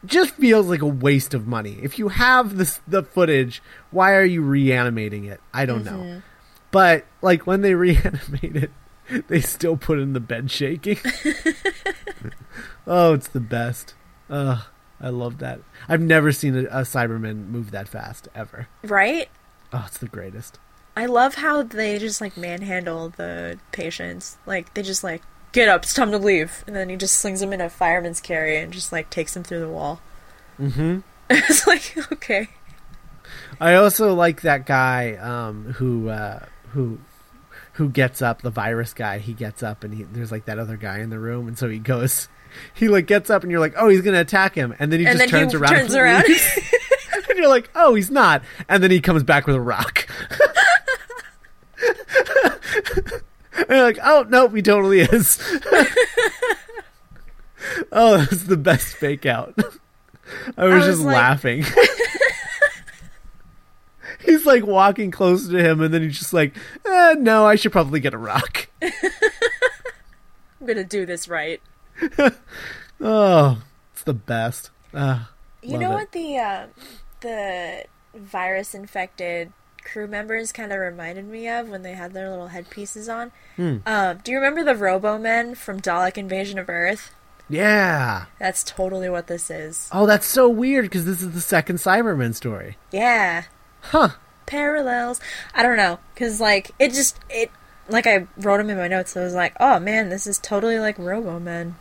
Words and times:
just 0.04 0.34
feels 0.34 0.68
like 0.68 0.82
a 0.82 0.86
waste 0.86 1.34
of 1.34 1.46
money. 1.46 1.78
If 1.82 1.98
you 1.98 2.08
have 2.08 2.56
this 2.56 2.80
the 2.86 3.02
footage, 3.02 3.62
why 3.90 4.14
are 4.14 4.24
you 4.24 4.42
reanimating 4.42 5.24
it? 5.24 5.40
I 5.52 5.66
don't 5.66 5.84
know. 5.84 5.98
Mm-hmm. 5.98 6.18
But 6.70 7.06
like 7.22 7.46
when 7.46 7.62
they 7.62 7.74
reanimate 7.74 8.56
it, 8.56 8.70
they 9.28 9.40
still 9.40 9.76
put 9.76 9.98
in 9.98 10.12
the 10.12 10.20
bed 10.20 10.50
shaking. 10.50 10.98
oh, 12.86 13.14
it's 13.14 13.28
the 13.28 13.40
best. 13.40 13.94
Ugh, 14.30 14.62
I 15.00 15.08
love 15.08 15.38
that. 15.38 15.60
I've 15.88 16.00
never 16.00 16.32
seen 16.32 16.54
a, 16.56 16.64
a 16.64 16.82
Cyberman 16.82 17.48
move 17.48 17.70
that 17.70 17.88
fast 17.88 18.28
ever. 18.34 18.68
Right? 18.82 19.28
Oh, 19.72 19.84
it's 19.86 19.98
the 19.98 20.08
greatest. 20.08 20.58
I 20.98 21.06
love 21.06 21.36
how 21.36 21.62
they 21.62 22.00
just 22.00 22.20
like 22.20 22.36
manhandle 22.36 23.10
the 23.10 23.56
patients. 23.70 24.36
Like 24.46 24.74
they 24.74 24.82
just 24.82 25.04
like 25.04 25.22
get 25.52 25.68
up, 25.68 25.84
it's 25.84 25.94
time 25.94 26.10
to 26.10 26.18
leave, 26.18 26.64
and 26.66 26.74
then 26.74 26.88
he 26.88 26.96
just 26.96 27.20
slings 27.20 27.38
them 27.38 27.52
in 27.52 27.60
a 27.60 27.70
fireman's 27.70 28.20
carry 28.20 28.56
and 28.56 28.72
just 28.72 28.90
like 28.90 29.08
takes 29.08 29.34
them 29.34 29.44
through 29.44 29.60
the 29.60 29.68
wall. 29.68 30.00
Mm-hmm. 30.58 30.98
it's 31.30 31.68
like 31.68 31.96
okay, 32.14 32.48
I 33.60 33.74
also 33.74 34.12
like 34.12 34.40
that 34.40 34.66
guy 34.66 35.14
um, 35.14 35.74
who 35.74 36.08
uh, 36.08 36.46
who 36.70 36.98
who 37.74 37.90
gets 37.90 38.20
up. 38.20 38.42
The 38.42 38.50
virus 38.50 38.92
guy. 38.92 39.18
He 39.18 39.34
gets 39.34 39.62
up, 39.62 39.84
and 39.84 39.94
he, 39.94 40.02
there's 40.02 40.32
like 40.32 40.46
that 40.46 40.58
other 40.58 40.76
guy 40.76 40.98
in 40.98 41.10
the 41.10 41.20
room, 41.20 41.46
and 41.46 41.56
so 41.56 41.68
he 41.68 41.78
goes. 41.78 42.28
He 42.72 42.88
like 42.88 43.06
gets 43.06 43.28
up, 43.28 43.42
and 43.42 43.52
you're 43.52 43.60
like, 43.60 43.74
oh, 43.76 43.90
he's 43.90 44.00
gonna 44.00 44.22
attack 44.22 44.54
him, 44.54 44.74
and 44.78 44.90
then 44.90 45.00
he 45.00 45.06
and 45.06 45.18
just 45.18 45.30
then 45.30 45.40
turns 45.40 45.52
he 45.52 45.58
around. 45.58 45.70
turns 45.74 45.92
and 45.92 46.02
around. 46.02 46.24
and 47.28 47.36
you're 47.36 47.46
like, 47.46 47.68
oh, 47.74 47.94
he's 47.94 48.10
not, 48.10 48.42
and 48.70 48.82
then 48.82 48.90
he 48.90 49.02
comes 49.02 49.22
back 49.22 49.46
with 49.46 49.54
a 49.54 49.60
rock. 49.60 50.08
And 51.82 53.68
you're 53.68 53.82
like, 53.82 53.98
oh 54.02 54.26
nope, 54.28 54.54
he 54.54 54.62
totally 54.62 55.00
is. 55.00 55.38
oh, 57.92 58.18
that's 58.18 58.44
the 58.44 58.56
best 58.56 58.96
fake 58.96 59.26
out. 59.26 59.54
I 60.56 60.64
was, 60.66 60.74
was 60.74 60.86
just 60.86 61.02
like- 61.02 61.16
laughing. 61.16 61.64
he's 64.24 64.46
like 64.46 64.66
walking 64.66 65.10
closer 65.10 65.52
to 65.52 65.62
him, 65.62 65.80
and 65.80 65.92
then 65.92 66.02
he's 66.02 66.18
just 66.18 66.32
like, 66.32 66.54
eh, 66.84 67.14
"No, 67.18 67.46
I 67.46 67.54
should 67.56 67.72
probably 67.72 68.00
get 68.00 68.14
a 68.14 68.18
rock." 68.18 68.68
I'm 68.82 70.66
gonna 70.66 70.84
do 70.84 71.06
this 71.06 71.28
right. 71.28 71.60
Oh, 73.00 73.62
it's 73.92 74.02
the 74.02 74.14
best. 74.14 74.70
Uh, 74.92 75.24
You 75.62 75.78
know 75.78 75.92
it. 75.92 75.94
what 75.94 76.12
the 76.12 76.36
uh, 76.38 76.66
the 77.20 77.84
virus 78.14 78.74
infected 78.74 79.52
crew 79.92 80.06
members 80.06 80.52
kind 80.52 80.72
of 80.72 80.78
reminded 80.78 81.26
me 81.26 81.48
of 81.48 81.68
when 81.68 81.82
they 81.82 81.92
had 81.94 82.12
their 82.12 82.28
little 82.30 82.48
headpieces 82.48 83.08
on? 83.08 83.32
Um, 83.58 84.20
do 84.22 84.30
you 84.30 84.36
remember 84.38 84.62
the 84.64 84.76
Robo 84.76 85.18
Men 85.18 85.54
from 85.54 85.80
Dalek 85.80 86.16
Invasion 86.18 86.58
of 86.58 86.68
Earth? 86.68 87.12
yeah. 87.48 88.26
That's 88.38 88.62
totally 88.62 89.08
what 89.08 89.26
this 89.26 89.50
is. 89.50 89.88
Oh, 89.90 90.04
that's 90.06 90.26
so 90.26 90.48
weird 90.48 90.84
because 90.84 91.06
this 91.06 91.22
is 91.22 91.32
the 91.32 91.40
second 91.40 91.76
Cyberman 91.76 92.34
story. 92.34 92.76
Yeah, 92.92 93.44
Huh. 93.80 94.10
parallels. 94.46 95.20
I 95.54 95.62
don't 95.62 95.76
know, 95.76 95.98
cause 96.16 96.40
like 96.40 96.70
it 96.78 96.92
just 96.92 97.18
it 97.30 97.50
like 97.88 98.06
I 98.06 98.26
wrote 98.36 98.58
them 98.58 98.68
in 98.70 98.76
my 98.76 98.88
notes. 98.88 99.16
I 99.16 99.22
was 99.24 99.34
like, 99.34 99.54
oh 99.60 99.78
man, 99.80 100.08
this 100.10 100.26
is 100.26 100.38
totally 100.38 100.78
like 100.78 100.98
Robo 100.98 101.38
Men 101.40 101.76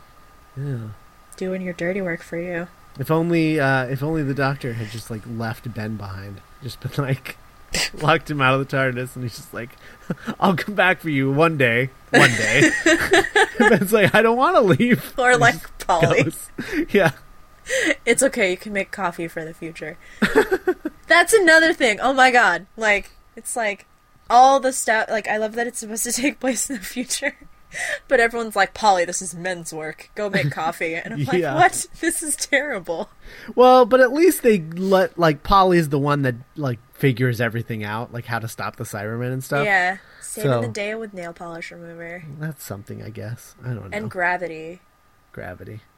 Yeah. 0.56 0.88
doing 1.36 1.60
your 1.62 1.74
dirty 1.74 2.00
work 2.00 2.22
for 2.22 2.38
you. 2.38 2.68
If 2.98 3.10
only, 3.10 3.60
uh, 3.60 3.84
if 3.84 4.02
only 4.02 4.22
the 4.22 4.34
doctor 4.34 4.72
had 4.72 4.88
just 4.90 5.10
like 5.10 5.22
left 5.26 5.72
Ben 5.74 5.96
behind, 5.96 6.40
just 6.62 6.80
been 6.80 7.04
like 7.04 7.36
locked 8.00 8.30
him 8.30 8.40
out 8.40 8.58
of 8.58 8.68
the 8.68 8.76
TARDIS, 8.76 9.14
and 9.14 9.24
he's 9.24 9.36
just 9.36 9.52
like, 9.54 9.70
"I'll 10.40 10.56
come 10.56 10.74
back 10.74 11.00
for 11.00 11.10
you 11.10 11.30
one 11.30 11.56
day, 11.58 11.90
one 12.10 12.30
day." 12.30 12.70
and 12.84 13.70
Ben's 13.70 13.92
like, 13.92 14.14
"I 14.14 14.22
don't 14.22 14.36
want 14.36 14.56
to 14.56 14.60
leave." 14.62 15.14
Or 15.18 15.32
And 15.32 15.40
like 15.40 15.78
Polly. 15.78 16.24
goes. 16.24 16.50
Yeah. 16.90 17.12
It's 18.06 18.22
okay, 18.22 18.50
you 18.50 18.56
can 18.56 18.72
make 18.72 18.90
coffee 18.90 19.28
for 19.28 19.44
the 19.44 19.52
future. 19.52 19.98
That's 21.06 21.32
another 21.34 21.72
thing. 21.74 21.98
Oh 22.00 22.14
my 22.14 22.30
god. 22.30 22.66
Like, 22.78 23.10
it's 23.36 23.56
like 23.56 23.84
all 24.30 24.58
the 24.60 24.72
stuff. 24.72 25.10
Like, 25.10 25.28
I 25.28 25.36
love 25.36 25.54
that 25.54 25.66
it's 25.66 25.80
supposed 25.80 26.04
to 26.04 26.12
take 26.12 26.40
place 26.40 26.70
in 26.70 26.76
the 26.76 26.82
future. 26.82 27.36
But 28.08 28.20
everyone's 28.20 28.56
like, 28.56 28.72
Polly, 28.74 29.04
this 29.04 29.20
is 29.20 29.34
men's 29.34 29.72
work. 29.74 30.10
Go 30.14 30.30
make 30.30 30.50
coffee. 30.50 30.94
And 30.94 31.12
I'm 31.14 31.24
like, 31.24 31.38
Yeah. 31.42 31.54
what? 31.54 31.86
This 32.00 32.22
is 32.22 32.34
terrible. 32.36 33.10
Well, 33.54 33.84
but 33.84 34.00
at 34.00 34.12
least 34.12 34.42
they 34.42 34.60
let 34.60 35.18
like 35.18 35.42
Polly's 35.42 35.90
the 35.90 35.98
one 35.98 36.22
that 36.22 36.34
like 36.56 36.78
figures 36.94 37.40
everything 37.40 37.84
out, 37.84 38.12
like 38.12 38.24
how 38.24 38.38
to 38.38 38.48
stop 38.48 38.76
the 38.76 38.84
Cybermen 38.84 39.32
and 39.32 39.44
stuff. 39.44 39.64
Yeah. 39.66 39.98
Saving 40.22 40.50
So- 40.52 40.60
the 40.62 40.68
day 40.68 40.94
with 40.94 41.12
nail 41.12 41.32
polish 41.34 41.70
remover. 41.70 42.24
That's 42.38 42.64
something, 42.64 43.02
I 43.02 43.10
guess. 43.10 43.54
I 43.62 43.68
don't 43.68 43.90
know. 43.90 43.96
And 43.96 44.10
gravity. 44.10 44.80
Gravity. 45.32 45.80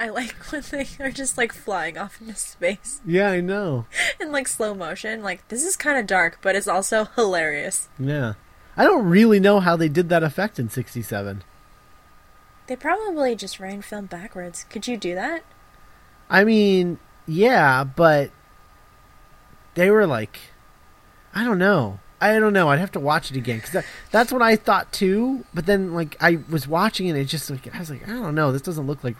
I 0.00 0.08
like 0.10 0.32
when 0.52 0.62
they 0.70 0.86
are 1.00 1.10
just 1.10 1.36
like 1.36 1.52
flying 1.52 1.98
off 1.98 2.20
into 2.20 2.36
space 2.36 3.00
Yeah, 3.04 3.30
I 3.30 3.40
know. 3.40 3.86
in 4.20 4.30
like 4.30 4.46
slow 4.46 4.72
motion. 4.74 5.22
Like, 5.22 5.46
this 5.48 5.64
is 5.64 5.76
kind 5.76 5.98
of 5.98 6.06
dark, 6.06 6.38
but 6.40 6.54
it's 6.54 6.68
also 6.68 7.06
hilarious. 7.16 7.88
Yeah. 7.98 8.34
I 8.78 8.84
don't 8.84 9.06
really 9.06 9.40
know 9.40 9.58
how 9.58 9.76
they 9.76 9.88
did 9.88 10.08
that 10.08 10.22
effect 10.22 10.58
in 10.58 10.70
67. 10.70 11.42
They 12.68 12.76
probably 12.76 13.34
just 13.34 13.58
ran 13.58 13.82
film 13.82 14.06
backwards. 14.06 14.64
Could 14.70 14.86
you 14.86 14.96
do 14.96 15.16
that? 15.16 15.42
I 16.30 16.44
mean, 16.44 17.00
yeah, 17.26 17.82
but 17.82 18.30
they 19.74 19.90
were 19.90 20.06
like, 20.06 20.38
I 21.34 21.44
don't 21.44 21.58
know. 21.58 21.98
I 22.20 22.38
don't 22.38 22.52
know. 22.52 22.68
I'd 22.68 22.78
have 22.78 22.92
to 22.92 23.00
watch 23.00 23.30
it 23.30 23.36
again 23.36 23.56
because 23.58 23.72
that, 23.72 23.84
that's 24.10 24.32
what 24.32 24.42
I 24.42 24.54
thought 24.54 24.92
too. 24.92 25.44
But 25.52 25.66
then, 25.66 25.92
like, 25.92 26.16
I 26.20 26.38
was 26.48 26.68
watching 26.68 27.06
it, 27.06 27.10
and 27.10 27.18
it 27.18 27.24
just 27.24 27.50
like 27.50 27.72
I 27.74 27.78
was 27.78 27.90
like, 27.90 28.08
I 28.08 28.12
don't 28.12 28.34
know. 28.34 28.52
This 28.52 28.62
doesn't 28.62 28.86
look 28.86 29.02
like 29.02 29.16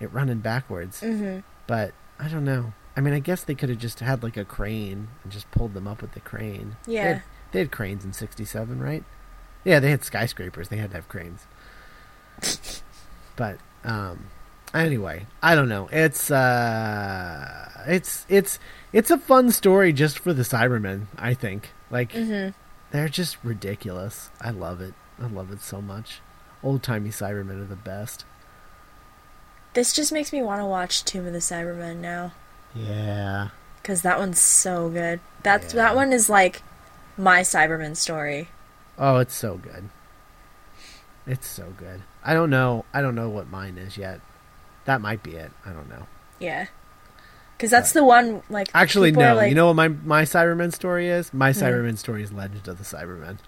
it 0.00 0.12
running 0.12 0.38
backwards. 0.38 1.00
Mm-hmm. 1.00 1.40
But 1.66 1.94
I 2.18 2.28
don't 2.28 2.44
know. 2.44 2.74
I 2.96 3.00
mean, 3.00 3.14
I 3.14 3.18
guess 3.18 3.44
they 3.44 3.54
could 3.54 3.68
have 3.68 3.78
just 3.78 4.00
had 4.00 4.22
like 4.22 4.36
a 4.36 4.44
crane 4.44 5.08
and 5.22 5.32
just 5.32 5.50
pulled 5.50 5.74
them 5.74 5.86
up 5.86 6.00
with 6.02 6.12
the 6.12 6.20
crane. 6.20 6.76
Yeah. 6.86 7.20
They 7.52 7.60
had 7.60 7.70
cranes 7.70 8.04
in 8.04 8.12
'67, 8.12 8.80
right? 8.80 9.04
Yeah, 9.64 9.80
they 9.80 9.90
had 9.90 10.04
skyscrapers. 10.04 10.68
They 10.68 10.76
had 10.76 10.90
to 10.90 10.96
have 10.96 11.08
cranes. 11.08 11.46
but 13.36 13.58
um, 13.84 14.26
anyway, 14.74 15.26
I 15.42 15.54
don't 15.54 15.68
know. 15.68 15.88
It's 15.92 16.30
uh, 16.30 17.84
it's 17.86 18.26
it's 18.28 18.58
it's 18.92 19.10
a 19.10 19.18
fun 19.18 19.50
story 19.50 19.92
just 19.92 20.18
for 20.18 20.32
the 20.32 20.42
Cybermen. 20.42 21.06
I 21.18 21.34
think 21.34 21.70
like 21.90 22.12
Mm-hmm. 22.12 22.50
they're 22.92 23.08
just 23.08 23.36
ridiculous. 23.42 24.30
I 24.40 24.50
love 24.50 24.80
it. 24.80 24.94
I 25.20 25.26
love 25.26 25.50
it 25.52 25.60
so 25.62 25.80
much. 25.80 26.20
Old 26.62 26.82
timey 26.82 27.10
Cybermen 27.10 27.60
are 27.62 27.66
the 27.66 27.76
best. 27.76 28.24
This 29.74 29.92
just 29.92 30.12
makes 30.12 30.32
me 30.32 30.40
want 30.42 30.60
to 30.60 30.64
watch 30.66 31.04
Tomb 31.04 31.26
of 31.26 31.32
the 31.32 31.38
Cybermen 31.38 31.96
now 31.98 32.32
Yeah. 32.74 33.48
because 33.82 34.02
that 34.02 34.18
one's 34.18 34.40
so 34.40 34.88
good. 34.88 35.20
That's 35.42 35.74
Yeah. 35.74 35.82
that 35.82 35.96
one 35.96 36.12
is 36.12 36.28
like 36.30 36.62
my 37.16 37.40
Cyberman 37.40 37.96
story. 37.96 38.48
Oh, 38.98 39.16
it's 39.18 39.34
so 39.34 39.56
good. 39.56 39.88
It's 41.26 41.46
so 41.46 41.74
good. 41.76 42.02
I 42.24 42.34
don't 42.34 42.50
know. 42.50 42.84
I 42.94 43.02
don't 43.02 43.14
know 43.14 43.28
what 43.28 43.48
mine 43.50 43.78
is 43.78 43.96
yet. 43.96 44.20
That 44.84 45.00
might 45.00 45.22
be 45.22 45.32
it. 45.36 45.50
I 45.64 45.70
don't 45.70 45.88
know. 45.88 46.06
Yeah, 46.38 46.66
because 47.56 47.70
that's 47.70 47.92
the 47.92 48.04
one 48.04 48.42
like 48.48 48.68
Actually, 48.74 49.10
no. 49.12 49.34
like- 49.34 49.44
Hmm. 49.46 49.48
you 49.48 49.54
know 49.54 49.66
what 49.66 49.74
my 49.76 49.88
my 49.88 50.22
Cyberman 50.22 50.72
story 50.72 51.08
is? 51.08 51.32
My 51.34 51.50
Cyberman 51.50 51.98
story 51.98 52.22
is 52.22 52.32
Legend 52.32 52.68
of 52.68 52.78
the 52.78 52.84
Cybermen. 52.84 53.38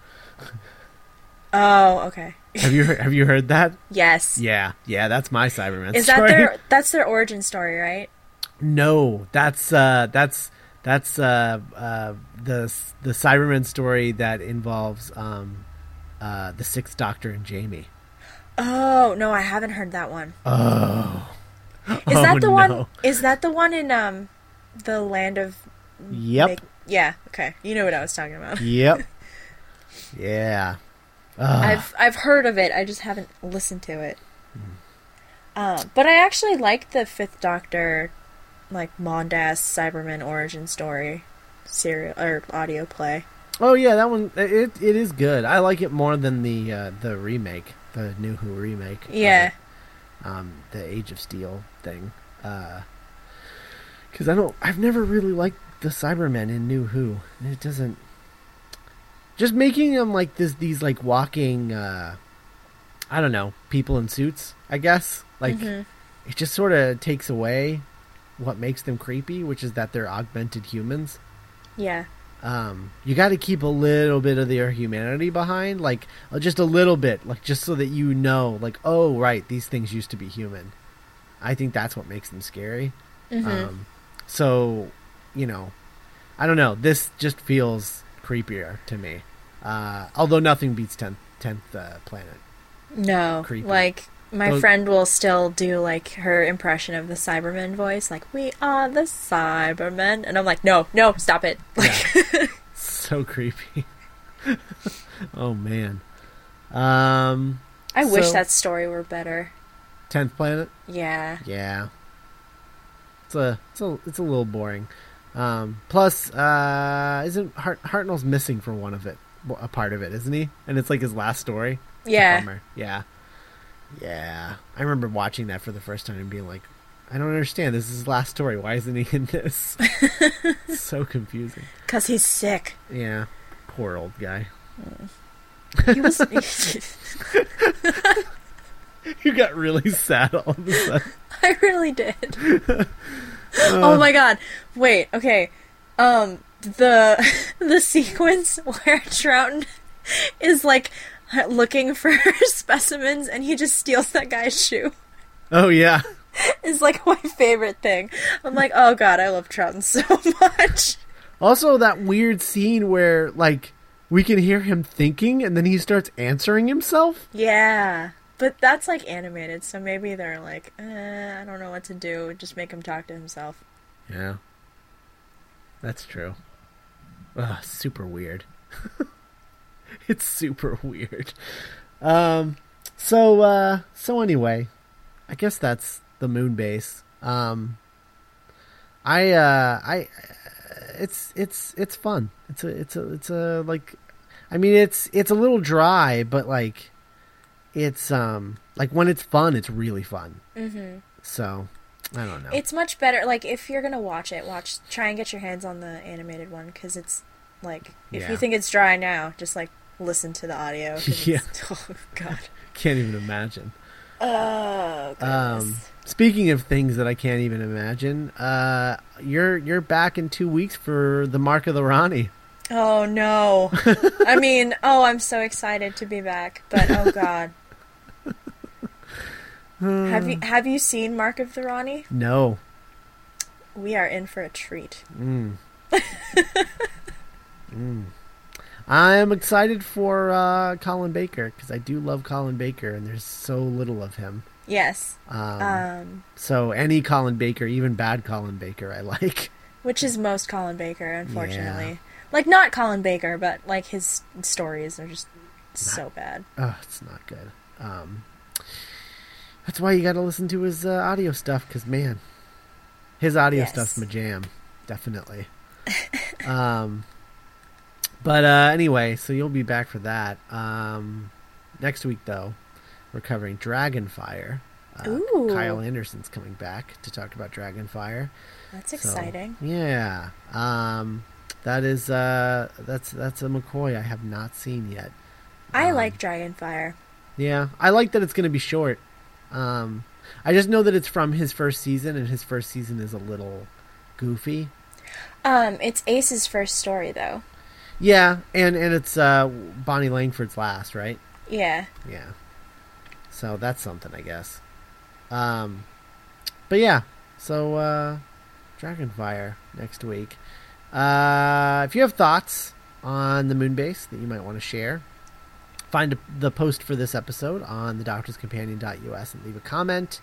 Oh, 1.51 1.99
okay. 2.07 2.35
Have 2.55 2.71
you 2.73 2.83
heard, 2.83 2.99
have 2.99 3.13
you 3.13 3.25
heard 3.25 3.47
that? 3.47 3.73
Yes. 3.91 4.37
Yeah, 4.37 4.73
yeah. 4.85 5.07
That's 5.07 5.31
my 5.31 5.47
Cyberman 5.47 5.95
Is 5.95 6.05
that 6.07 6.27
their 6.27 6.57
that's 6.69 6.91
their 6.91 7.05
origin 7.05 7.41
story, 7.41 7.77
right? 7.79 8.09
No, 8.61 9.27
that's 9.31 9.71
uh, 9.73 10.07
that's 10.11 10.51
that's 10.83 11.19
uh, 11.19 11.59
uh, 11.75 12.13
the 12.41 12.73
the 13.01 13.11
Cyberman 13.11 13.65
story 13.65 14.11
that 14.13 14.41
involves 14.41 15.11
um, 15.15 15.65
uh, 16.21 16.51
the 16.53 16.63
Sixth 16.63 16.95
Doctor 16.97 17.31
and 17.31 17.43
Jamie. 17.45 17.85
Oh 18.57 19.15
no, 19.17 19.31
I 19.31 19.41
haven't 19.41 19.71
heard 19.71 19.91
that 19.93 20.09
one. 20.11 20.33
Oh, 20.45 21.29
Is 21.87 21.97
Oh, 22.07 22.21
that 22.21 22.41
the 22.41 22.47
no. 22.47 22.51
one? 22.51 22.85
Is 23.03 23.21
that 23.21 23.41
the 23.41 23.49
one 23.51 23.73
in 23.73 23.91
um, 23.91 24.29
the 24.85 25.01
land 25.01 25.37
of? 25.37 25.55
Yep, 26.11 26.49
Make- 26.49 26.59
yeah. 26.87 27.13
Okay, 27.27 27.55
you 27.63 27.75
know 27.75 27.83
what 27.85 27.93
I 27.93 28.01
was 28.01 28.13
talking 28.13 28.35
about. 28.35 28.61
yep, 28.61 29.01
yeah. 30.17 30.75
Ugh. 31.37 31.65
I've 31.65 31.93
I've 31.97 32.15
heard 32.15 32.45
of 32.45 32.57
it. 32.57 32.71
I 32.73 32.83
just 32.85 33.01
haven't 33.01 33.29
listened 33.41 33.81
to 33.83 33.93
it. 34.01 34.17
Hmm. 34.53 34.59
Uh, 35.55 35.83
but 35.95 36.05
I 36.05 36.15
actually 36.23 36.55
like 36.57 36.91
the 36.91 37.05
Fifth 37.05 37.39
Doctor, 37.41 38.11
like 38.71 38.95
Mondas 38.97 39.59
Cyberman 39.59 40.25
origin 40.25 40.67
story, 40.67 41.23
serial 41.65 42.13
or 42.17 42.43
audio 42.51 42.85
play. 42.85 43.25
Oh 43.59 43.73
yeah, 43.73 43.95
that 43.95 44.09
one 44.09 44.31
it 44.35 44.71
it 44.81 44.95
is 44.95 45.11
good. 45.11 45.43
I 45.45 45.59
like 45.59 45.81
it 45.81 45.91
more 45.91 46.15
than 46.17 46.43
the 46.43 46.71
uh, 46.71 46.91
the 47.01 47.17
remake, 47.17 47.73
the 47.93 48.13
New 48.19 48.35
Who 48.37 48.53
remake. 48.53 49.05
Yeah. 49.11 49.47
it. 49.47 49.53
um, 50.25 50.53
the 50.71 50.83
Age 50.83 51.11
of 51.11 51.19
Steel 51.19 51.63
thing. 51.83 52.11
Uh, 52.43 52.81
Because 54.11 54.27
I 54.29 54.35
don't, 54.35 54.55
I've 54.61 54.79
never 54.79 55.03
really 55.03 55.31
liked 55.33 55.57
the 55.81 55.89
Cybermen 55.89 56.49
in 56.49 56.67
New 56.67 56.85
Who. 56.87 57.17
It 57.43 57.59
doesn't. 57.59 57.97
Just 59.37 59.53
making 59.53 59.93
them 59.93 60.11
like 60.13 60.35
this, 60.35 60.53
these 60.55 60.81
like 60.81 61.03
walking, 61.03 61.71
uh, 61.71 62.15
I 63.09 63.21
don't 63.21 63.31
know, 63.31 63.53
people 63.69 63.97
in 63.97 64.09
suits. 64.09 64.53
I 64.69 64.77
guess 64.77 65.23
like 65.39 65.57
Mhm. 65.59 65.85
it 66.27 66.35
just 66.35 66.53
sort 66.53 66.71
of 66.73 66.99
takes 66.99 67.29
away 67.29 67.81
what 68.39 68.57
makes 68.57 68.81
them 68.81 68.97
creepy, 68.97 69.43
which 69.43 69.63
is 69.63 69.73
that 69.73 69.91
they're 69.93 70.09
augmented 70.09 70.65
humans 70.67 71.19
Yeah. 71.77 72.05
um, 72.41 72.91
you 73.05 73.15
got 73.15 73.29
to 73.29 73.37
keep 73.37 73.63
a 73.63 73.67
little 73.67 74.21
bit 74.21 74.37
of 74.37 74.47
their 74.47 74.71
humanity 74.71 75.29
behind, 75.29 75.79
like 75.81 76.07
uh, 76.31 76.39
just 76.39 76.57
a 76.57 76.63
little 76.63 76.95
bit, 76.97 77.25
like 77.27 77.43
just 77.43 77.63
so 77.63 77.75
that 77.75 77.87
you 77.87 78.13
know, 78.13 78.57
like, 78.61 78.79
oh, 78.85 79.17
right, 79.19 79.45
these 79.49 79.67
things 79.67 79.93
used 79.93 80.09
to 80.11 80.15
be 80.17 80.27
human. 80.29 80.71
I 81.41 81.53
think 81.53 81.73
that's 81.73 81.95
what 81.97 82.07
makes 82.07 82.29
them 82.29 82.41
scary. 82.41 82.91
Mhm. 83.31 83.45
Um, 83.45 83.85
so, 84.25 84.89
you 85.35 85.45
know, 85.45 85.71
I 86.37 86.47
don't 86.47 86.55
know. 86.57 86.75
This 86.75 87.11
just 87.17 87.39
feels 87.41 88.03
creepier 88.23 88.77
to 88.87 88.97
me. 88.97 89.23
Uh, 89.61 90.07
although 90.15 90.39
nothing 90.39 90.73
beats 90.75 90.95
10th, 90.95 91.15
10th 91.41 91.75
uh, 91.75 91.97
Planet. 92.05 92.37
no, 92.95 93.41
creepy. 93.45 93.67
like 93.67 94.07
my 94.31 94.51
Those- 94.51 94.61
friend 94.61 94.87
will 94.87 95.05
still 95.05 95.49
do 95.49 95.79
like 95.79 96.09
her 96.13 96.43
impression 96.43 96.95
of 96.95 97.07
the 97.07 97.13
Cyberman 97.15 97.75
voice, 97.75 98.09
like 98.11 98.31
"We 98.33 98.51
are 98.61 98.87
the 98.89 99.01
Cybermen," 99.01 100.23
and 100.25 100.37
I'm 100.37 100.45
like, 100.45 100.63
"No, 100.63 100.87
no, 100.93 101.13
stop 101.17 101.43
it!" 101.43 101.59
Like, 101.75 101.93
So 102.73 103.23
creepy. 103.23 103.85
oh, 105.35 105.53
man. 105.53 106.01
Um, 106.71 107.59
I 107.95 108.05
wish 108.05 108.29
that 108.31 108.49
story 108.51 108.87
were 108.87 109.03
better. 109.03 109.51
10th 110.11 110.35
Planet? 110.35 110.69
Yeah. 110.87 111.39
Yeah. 111.45 111.87
It's 113.25 113.35
a 113.35 113.59
it's 113.71 113.81
a 113.81 113.99
it's 114.07 114.17
a 114.19 114.23
little 114.23 114.45
boring. 114.45 114.87
Um, 115.35 115.81
plus, 115.89 116.31
uh, 116.33 117.23
isn't 117.25 117.53
Hart, 117.55 117.81
Hartnell's 117.83 118.23
missing 118.23 118.59
from 118.59 118.81
one 118.81 118.93
of 118.95 119.05
it, 119.05 119.17
a 119.59 119.67
part 119.67 119.93
of 119.93 120.01
it, 120.01 120.13
isn't 120.13 120.33
he? 120.33 120.49
And 120.67 120.77
it's 120.79 120.89
like 120.89 121.01
his 121.01 121.13
last 121.13 121.39
story. 121.39 121.79
It's 122.05 122.11
Yeah. 122.11 122.57
Yeah. 122.75 123.03
Yeah. 124.01 124.55
I 124.77 124.81
remember 124.81 125.07
watching 125.07 125.47
that 125.47 125.61
for 125.61 125.71
the 125.71 125.81
first 125.81 126.05
time 126.05 126.17
and 126.17 126.29
being 126.29 126.47
like, 126.47 126.61
I 127.11 127.17
don't 127.17 127.27
understand. 127.27 127.73
This 127.73 127.89
is 127.89 127.99
his 127.99 128.07
last 128.07 128.29
story. 128.29 128.57
Why 128.57 128.75
isn't 128.75 128.95
he 128.95 129.07
in 129.15 129.25
this? 129.25 129.77
so 130.69 131.05
confusing. 131.05 131.63
Cause 131.87 132.07
he's 132.07 132.23
sick. 132.23 132.75
Yeah. 132.91 133.25
Poor 133.67 133.97
old 133.97 134.13
guy. 134.19 134.47
He 135.85 136.01
was. 136.01 136.21
You 139.23 139.33
got 139.33 139.55
really 139.55 139.89
sad 139.89 140.35
all 140.35 140.51
of 140.51 140.67
a 140.67 140.71
sudden. 140.71 141.11
I 141.41 141.57
really 141.61 141.91
did. 141.91 142.37
oh 143.57 143.97
my 143.97 144.11
god. 144.11 144.37
Wait, 144.75 145.07
okay. 145.13 145.49
Um 145.97 146.39
the 146.61 147.25
the 147.59 147.79
sequence 147.79 148.59
where 148.63 148.99
Troughton 148.99 149.65
is 150.39 150.63
like 150.63 150.91
looking 151.49 151.93
for 151.93 152.11
specimens 152.41 153.27
and 153.27 153.43
he 153.43 153.55
just 153.55 153.75
steals 153.75 154.11
that 154.11 154.29
guy's 154.29 154.65
shoe 154.65 154.91
Oh 155.51 155.69
yeah. 155.69 156.01
is 156.63 156.81
like 156.81 157.05
my 157.05 157.15
favorite 157.15 157.77
thing. 157.81 158.09
I'm 158.43 158.53
like, 158.53 158.71
"Oh 158.75 158.95
god, 158.95 159.19
I 159.19 159.29
love 159.29 159.49
Troughton 159.49 159.81
so 159.83 160.01
much." 160.39 160.97
Also, 161.41 161.77
that 161.77 162.01
weird 162.01 162.41
scene 162.41 162.89
where, 162.89 163.31
like, 163.31 163.73
we 164.09 164.23
can 164.23 164.37
hear 164.37 164.59
him 164.59 164.83
thinking 164.83 165.41
and 165.43 165.55
then 165.55 165.65
he 165.65 165.77
starts 165.77 166.11
answering 166.17 166.67
himself. 166.67 167.29
Yeah. 167.31 168.11
But 168.37 168.57
that's 168.59 168.87
like 168.87 169.09
animated, 169.09 169.63
so 169.63 169.79
maybe 169.79 170.15
they're 170.15 170.39
like, 170.39 170.71
eh, 170.79 171.41
I 171.41 171.45
don't 171.45 171.59
know 171.59 171.71
what 171.71 171.83
to 171.85 171.93
do. 171.93 172.33
Just 172.33 172.55
make 172.55 172.71
him 172.71 172.81
talk 172.81 173.07
to 173.07 173.13
himself. 173.13 173.63
Yeah. 174.09 174.35
That's 175.81 176.05
true. 176.05 176.35
Ugh, 177.35 177.63
super 177.63 178.05
weird. 178.05 178.43
it's 180.13 180.25
super 180.25 180.77
weird. 180.83 181.33
Um, 182.01 182.57
so, 182.97 183.41
uh, 183.41 183.79
so 183.93 184.21
anyway, 184.21 184.67
I 185.27 185.35
guess 185.35 185.57
that's 185.57 186.01
the 186.19 186.27
moon 186.27 186.55
base. 186.55 187.03
Um, 187.21 187.77
I, 189.05 189.31
uh, 189.31 189.79
I, 189.83 190.09
it's, 190.97 191.33
it's, 191.35 191.73
it's 191.77 191.95
fun. 191.95 192.31
It's 192.49 192.63
a, 192.63 192.67
it's 192.67 192.95
a, 192.95 193.13
it's 193.13 193.29
a, 193.29 193.63
like, 193.65 193.95
I 194.51 194.57
mean, 194.57 194.73
it's, 194.73 195.09
it's 195.13 195.31
a 195.31 195.35
little 195.35 195.59
dry, 195.59 196.23
but 196.23 196.47
like, 196.47 196.91
it's, 197.73 198.11
um, 198.11 198.57
like 198.75 198.89
when 198.91 199.07
it's 199.07 199.21
fun, 199.21 199.55
it's 199.55 199.69
really 199.69 200.03
fun. 200.03 200.41
Mm-hmm. 200.55 200.97
So, 201.21 201.67
I 202.15 202.25
don't 202.25 202.43
know. 202.43 202.49
It's 202.51 202.73
much 202.73 202.97
better. 202.97 203.23
Like 203.25 203.45
if 203.45 203.69
you're 203.69 203.81
gonna 203.83 203.99
watch 204.01 204.31
it, 204.31 204.45
watch 204.45 204.77
try 204.89 205.09
and 205.09 205.17
get 205.17 205.31
your 205.31 205.41
hands 205.41 205.63
on 205.63 205.79
the 205.79 205.87
animated 205.87 206.49
one 206.49 206.67
because 206.67 206.97
it's 206.97 207.21
like 207.61 207.89
if 208.11 208.23
Yeah. 208.23 208.31
you 208.31 208.37
think 208.37 208.55
it's 208.55 208.69
dry 208.69 208.95
now, 208.95 209.33
just 209.37 209.55
like 209.55 209.69
listen 209.99 210.33
to 210.33 210.47
the 210.47 210.55
audio. 210.55 210.97
Yeah. 211.25 211.39
Oh 211.71 211.87
God. 212.15 212.39
Can't 212.73 212.97
even 212.99 213.15
imagine. 213.15 213.71
Oh 214.21 215.15
Um, 215.21 215.75
speaking 216.05 216.49
of 216.51 216.63
things 216.63 216.97
that 216.97 217.07
I 217.07 217.13
can't 217.13 217.39
even 217.41 217.61
imagine, 217.61 218.31
uh, 218.31 218.97
you're 219.21 219.57
you're 219.57 219.81
back 219.81 220.17
in 220.17 220.29
two 220.29 220.49
weeks 220.49 220.75
for 220.75 221.25
the 221.27 221.39
Mark 221.39 221.67
of 221.67 221.75
the 221.75 221.83
Rani. 221.83 222.29
oh 222.71 223.05
no. 223.05 223.69
I 224.25 224.35
mean, 224.39 224.75
oh, 224.83 225.03
I'm 225.03 225.19
so 225.19 225.39
excited 225.39 225.95
to 225.97 226.05
be 226.05 226.21
back, 226.21 226.63
but 226.69 226.89
oh 226.91 227.11
God. 227.11 227.51
have 229.79 230.27
you 230.29 230.39
have 230.41 230.67
you 230.67 230.79
seen 230.79 231.15
Mark 231.15 231.39
of 231.39 231.53
the 231.53 231.63
Rani? 231.63 232.05
No. 232.09 232.57
We 233.75 233.95
are 233.95 234.05
in 234.05 234.27
for 234.27 234.41
a 234.41 234.49
treat. 234.49 235.03
Mm. 235.17 235.53
mm. 237.73 238.03
I'm 238.89 239.31
excited 239.31 239.83
for 239.85 240.31
uh, 240.31 240.75
Colin 240.77 241.11
Baker 241.11 241.51
because 241.55 241.69
I 241.71 241.77
do 241.77 241.99
love 241.99 242.23
Colin 242.23 242.57
Baker, 242.57 242.89
and 242.95 243.05
there's 243.05 243.23
so 243.23 243.59
little 243.59 244.01
of 244.01 244.15
him. 244.15 244.43
Yes. 244.67 245.17
Um, 245.29 245.61
Um, 245.61 246.23
so 246.35 246.71
any 246.71 247.01
Colin 247.01 247.35
Baker, 247.35 247.65
even 247.65 247.93
bad 247.93 248.25
Colin 248.25 248.57
Baker, 248.57 248.91
I 248.91 249.01
like. 249.01 249.51
which 249.83 250.03
is 250.03 250.17
most 250.17 250.49
Colin 250.49 250.75
Baker, 250.75 251.11
unfortunately. 251.13 251.99
Like 252.31 252.47
not 252.47 252.71
Colin 252.71 253.01
Baker, 253.01 253.37
but 253.37 253.59
like 253.67 253.85
his 253.87 254.21
stories 254.41 254.99
are 254.99 255.07
just 255.07 255.27
so 255.75 256.11
bad. 256.15 256.43
Oh, 256.57 256.77
it's 256.81 257.01
not 257.01 257.25
good. 257.27 257.51
Um, 257.79 258.23
that's 259.65 259.79
why 259.79 259.91
you 259.93 260.01
got 260.03 260.13
to 260.13 260.21
listen 260.21 260.47
to 260.49 260.61
his 260.61 260.85
uh, 260.85 260.93
audio 260.93 261.31
stuff 261.31 261.67
because 261.67 261.85
man, 261.85 262.19
his 263.19 263.37
audio 263.37 263.59
Yes. 263.61 263.71
stuff's 263.73 263.97
my 263.97 264.05
jam, 264.07 264.43
definitely. 264.87 265.47
um, 266.47 267.03
but 268.23 268.43
uh, 268.43 268.69
anyway, 268.73 269.15
so 269.15 269.33
you'll 269.33 269.49
be 269.49 269.63
back 269.63 269.87
for 269.87 269.99
that. 269.99 270.37
Um, 270.51 271.31
next 271.79 272.05
week 272.05 272.19
though, 272.25 272.53
we're 273.13 273.21
covering 273.21 273.57
Dragonfire, 273.57 274.59
Uh, 274.95 275.09
Ooh. 275.09 275.49
Kyle 275.53 275.79
Anderson's 275.79 276.27
coming 276.29 276.53
back 276.53 277.01
to 277.03 277.11
talk 277.11 277.35
about 277.35 277.51
Dragonfire. 277.51 278.29
That's 278.71 278.91
So, 278.91 278.95
exciting. 278.95 279.55
yeah. 279.61 280.29
Um, 280.53 281.23
that 281.63 281.83
is 281.83 282.09
uh, 282.09 282.69
that's 282.79 283.11
that's 283.11 283.41
a 283.41 283.47
McCoy 283.47 283.97
I 283.97 284.01
have 284.01 284.23
not 284.23 284.55
seen 284.55 284.91
yet. 284.91 285.11
I 285.73 285.89
um, 285.89 285.95
like 285.95 286.17
Dragonfire. 286.19 286.93
Yeah, 287.37 287.69
I 287.79 287.89
like 287.91 288.11
that 288.11 288.21
it's 288.23 288.33
going 288.33 288.43
to 288.43 288.49
be 288.49 288.59
short. 288.59 288.99
Um, 289.51 290.03
I 290.45 290.53
just 290.53 290.69
know 290.69 290.83
that 290.83 290.93
it's 290.93 291.07
from 291.07 291.31
his 291.33 291.51
first 291.51 291.81
season, 291.81 292.15
and 292.15 292.27
his 292.27 292.43
first 292.43 292.69
season 292.69 292.99
is 292.99 293.13
a 293.13 293.17
little 293.17 293.65
goofy. 294.17 294.69
Um, 295.43 295.77
it's 295.81 296.03
Ace's 296.05 296.45
first 296.47 296.75
story 296.75 297.11
though. 297.11 297.41
Yeah, 297.99 298.37
and 298.53 298.75
and 298.75 298.93
it's 298.93 299.17
uh, 299.17 299.47
Bonnie 299.47 300.09
Langford's 300.09 300.57
last, 300.57 300.95
right? 300.95 301.19
Yeah. 301.49 301.85
Yeah. 302.09 302.31
So 303.29 303.57
that's 303.57 303.81
something, 303.81 304.13
I 304.13 304.21
guess. 304.21 304.61
Um, 305.31 305.83
but 306.69 306.79
yeah, 306.79 307.01
so 307.37 307.75
uh, 307.75 308.17
Dragonfire 308.79 309.55
next 309.77 310.03
week. 310.03 310.37
Uh, 310.93 311.85
if 311.87 311.95
you 311.95 312.01
have 312.01 312.13
thoughts 312.13 312.73
on 313.03 313.47
the 313.47 313.55
moon 313.55 313.75
base 313.75 314.05
that 314.05 314.17
you 314.17 314.27
might 314.27 314.43
want 314.43 314.57
to 314.57 314.61
share, 314.61 315.01
find 315.89 316.17
the 316.39 316.51
post 316.51 316.83
for 316.83 316.95
this 316.95 317.13
episode 317.13 317.63
on 317.63 318.03
thedoctorscompanion.us 318.03 319.33
and 319.33 319.45
leave 319.45 319.55
a 319.55 319.61
comment. 319.61 320.19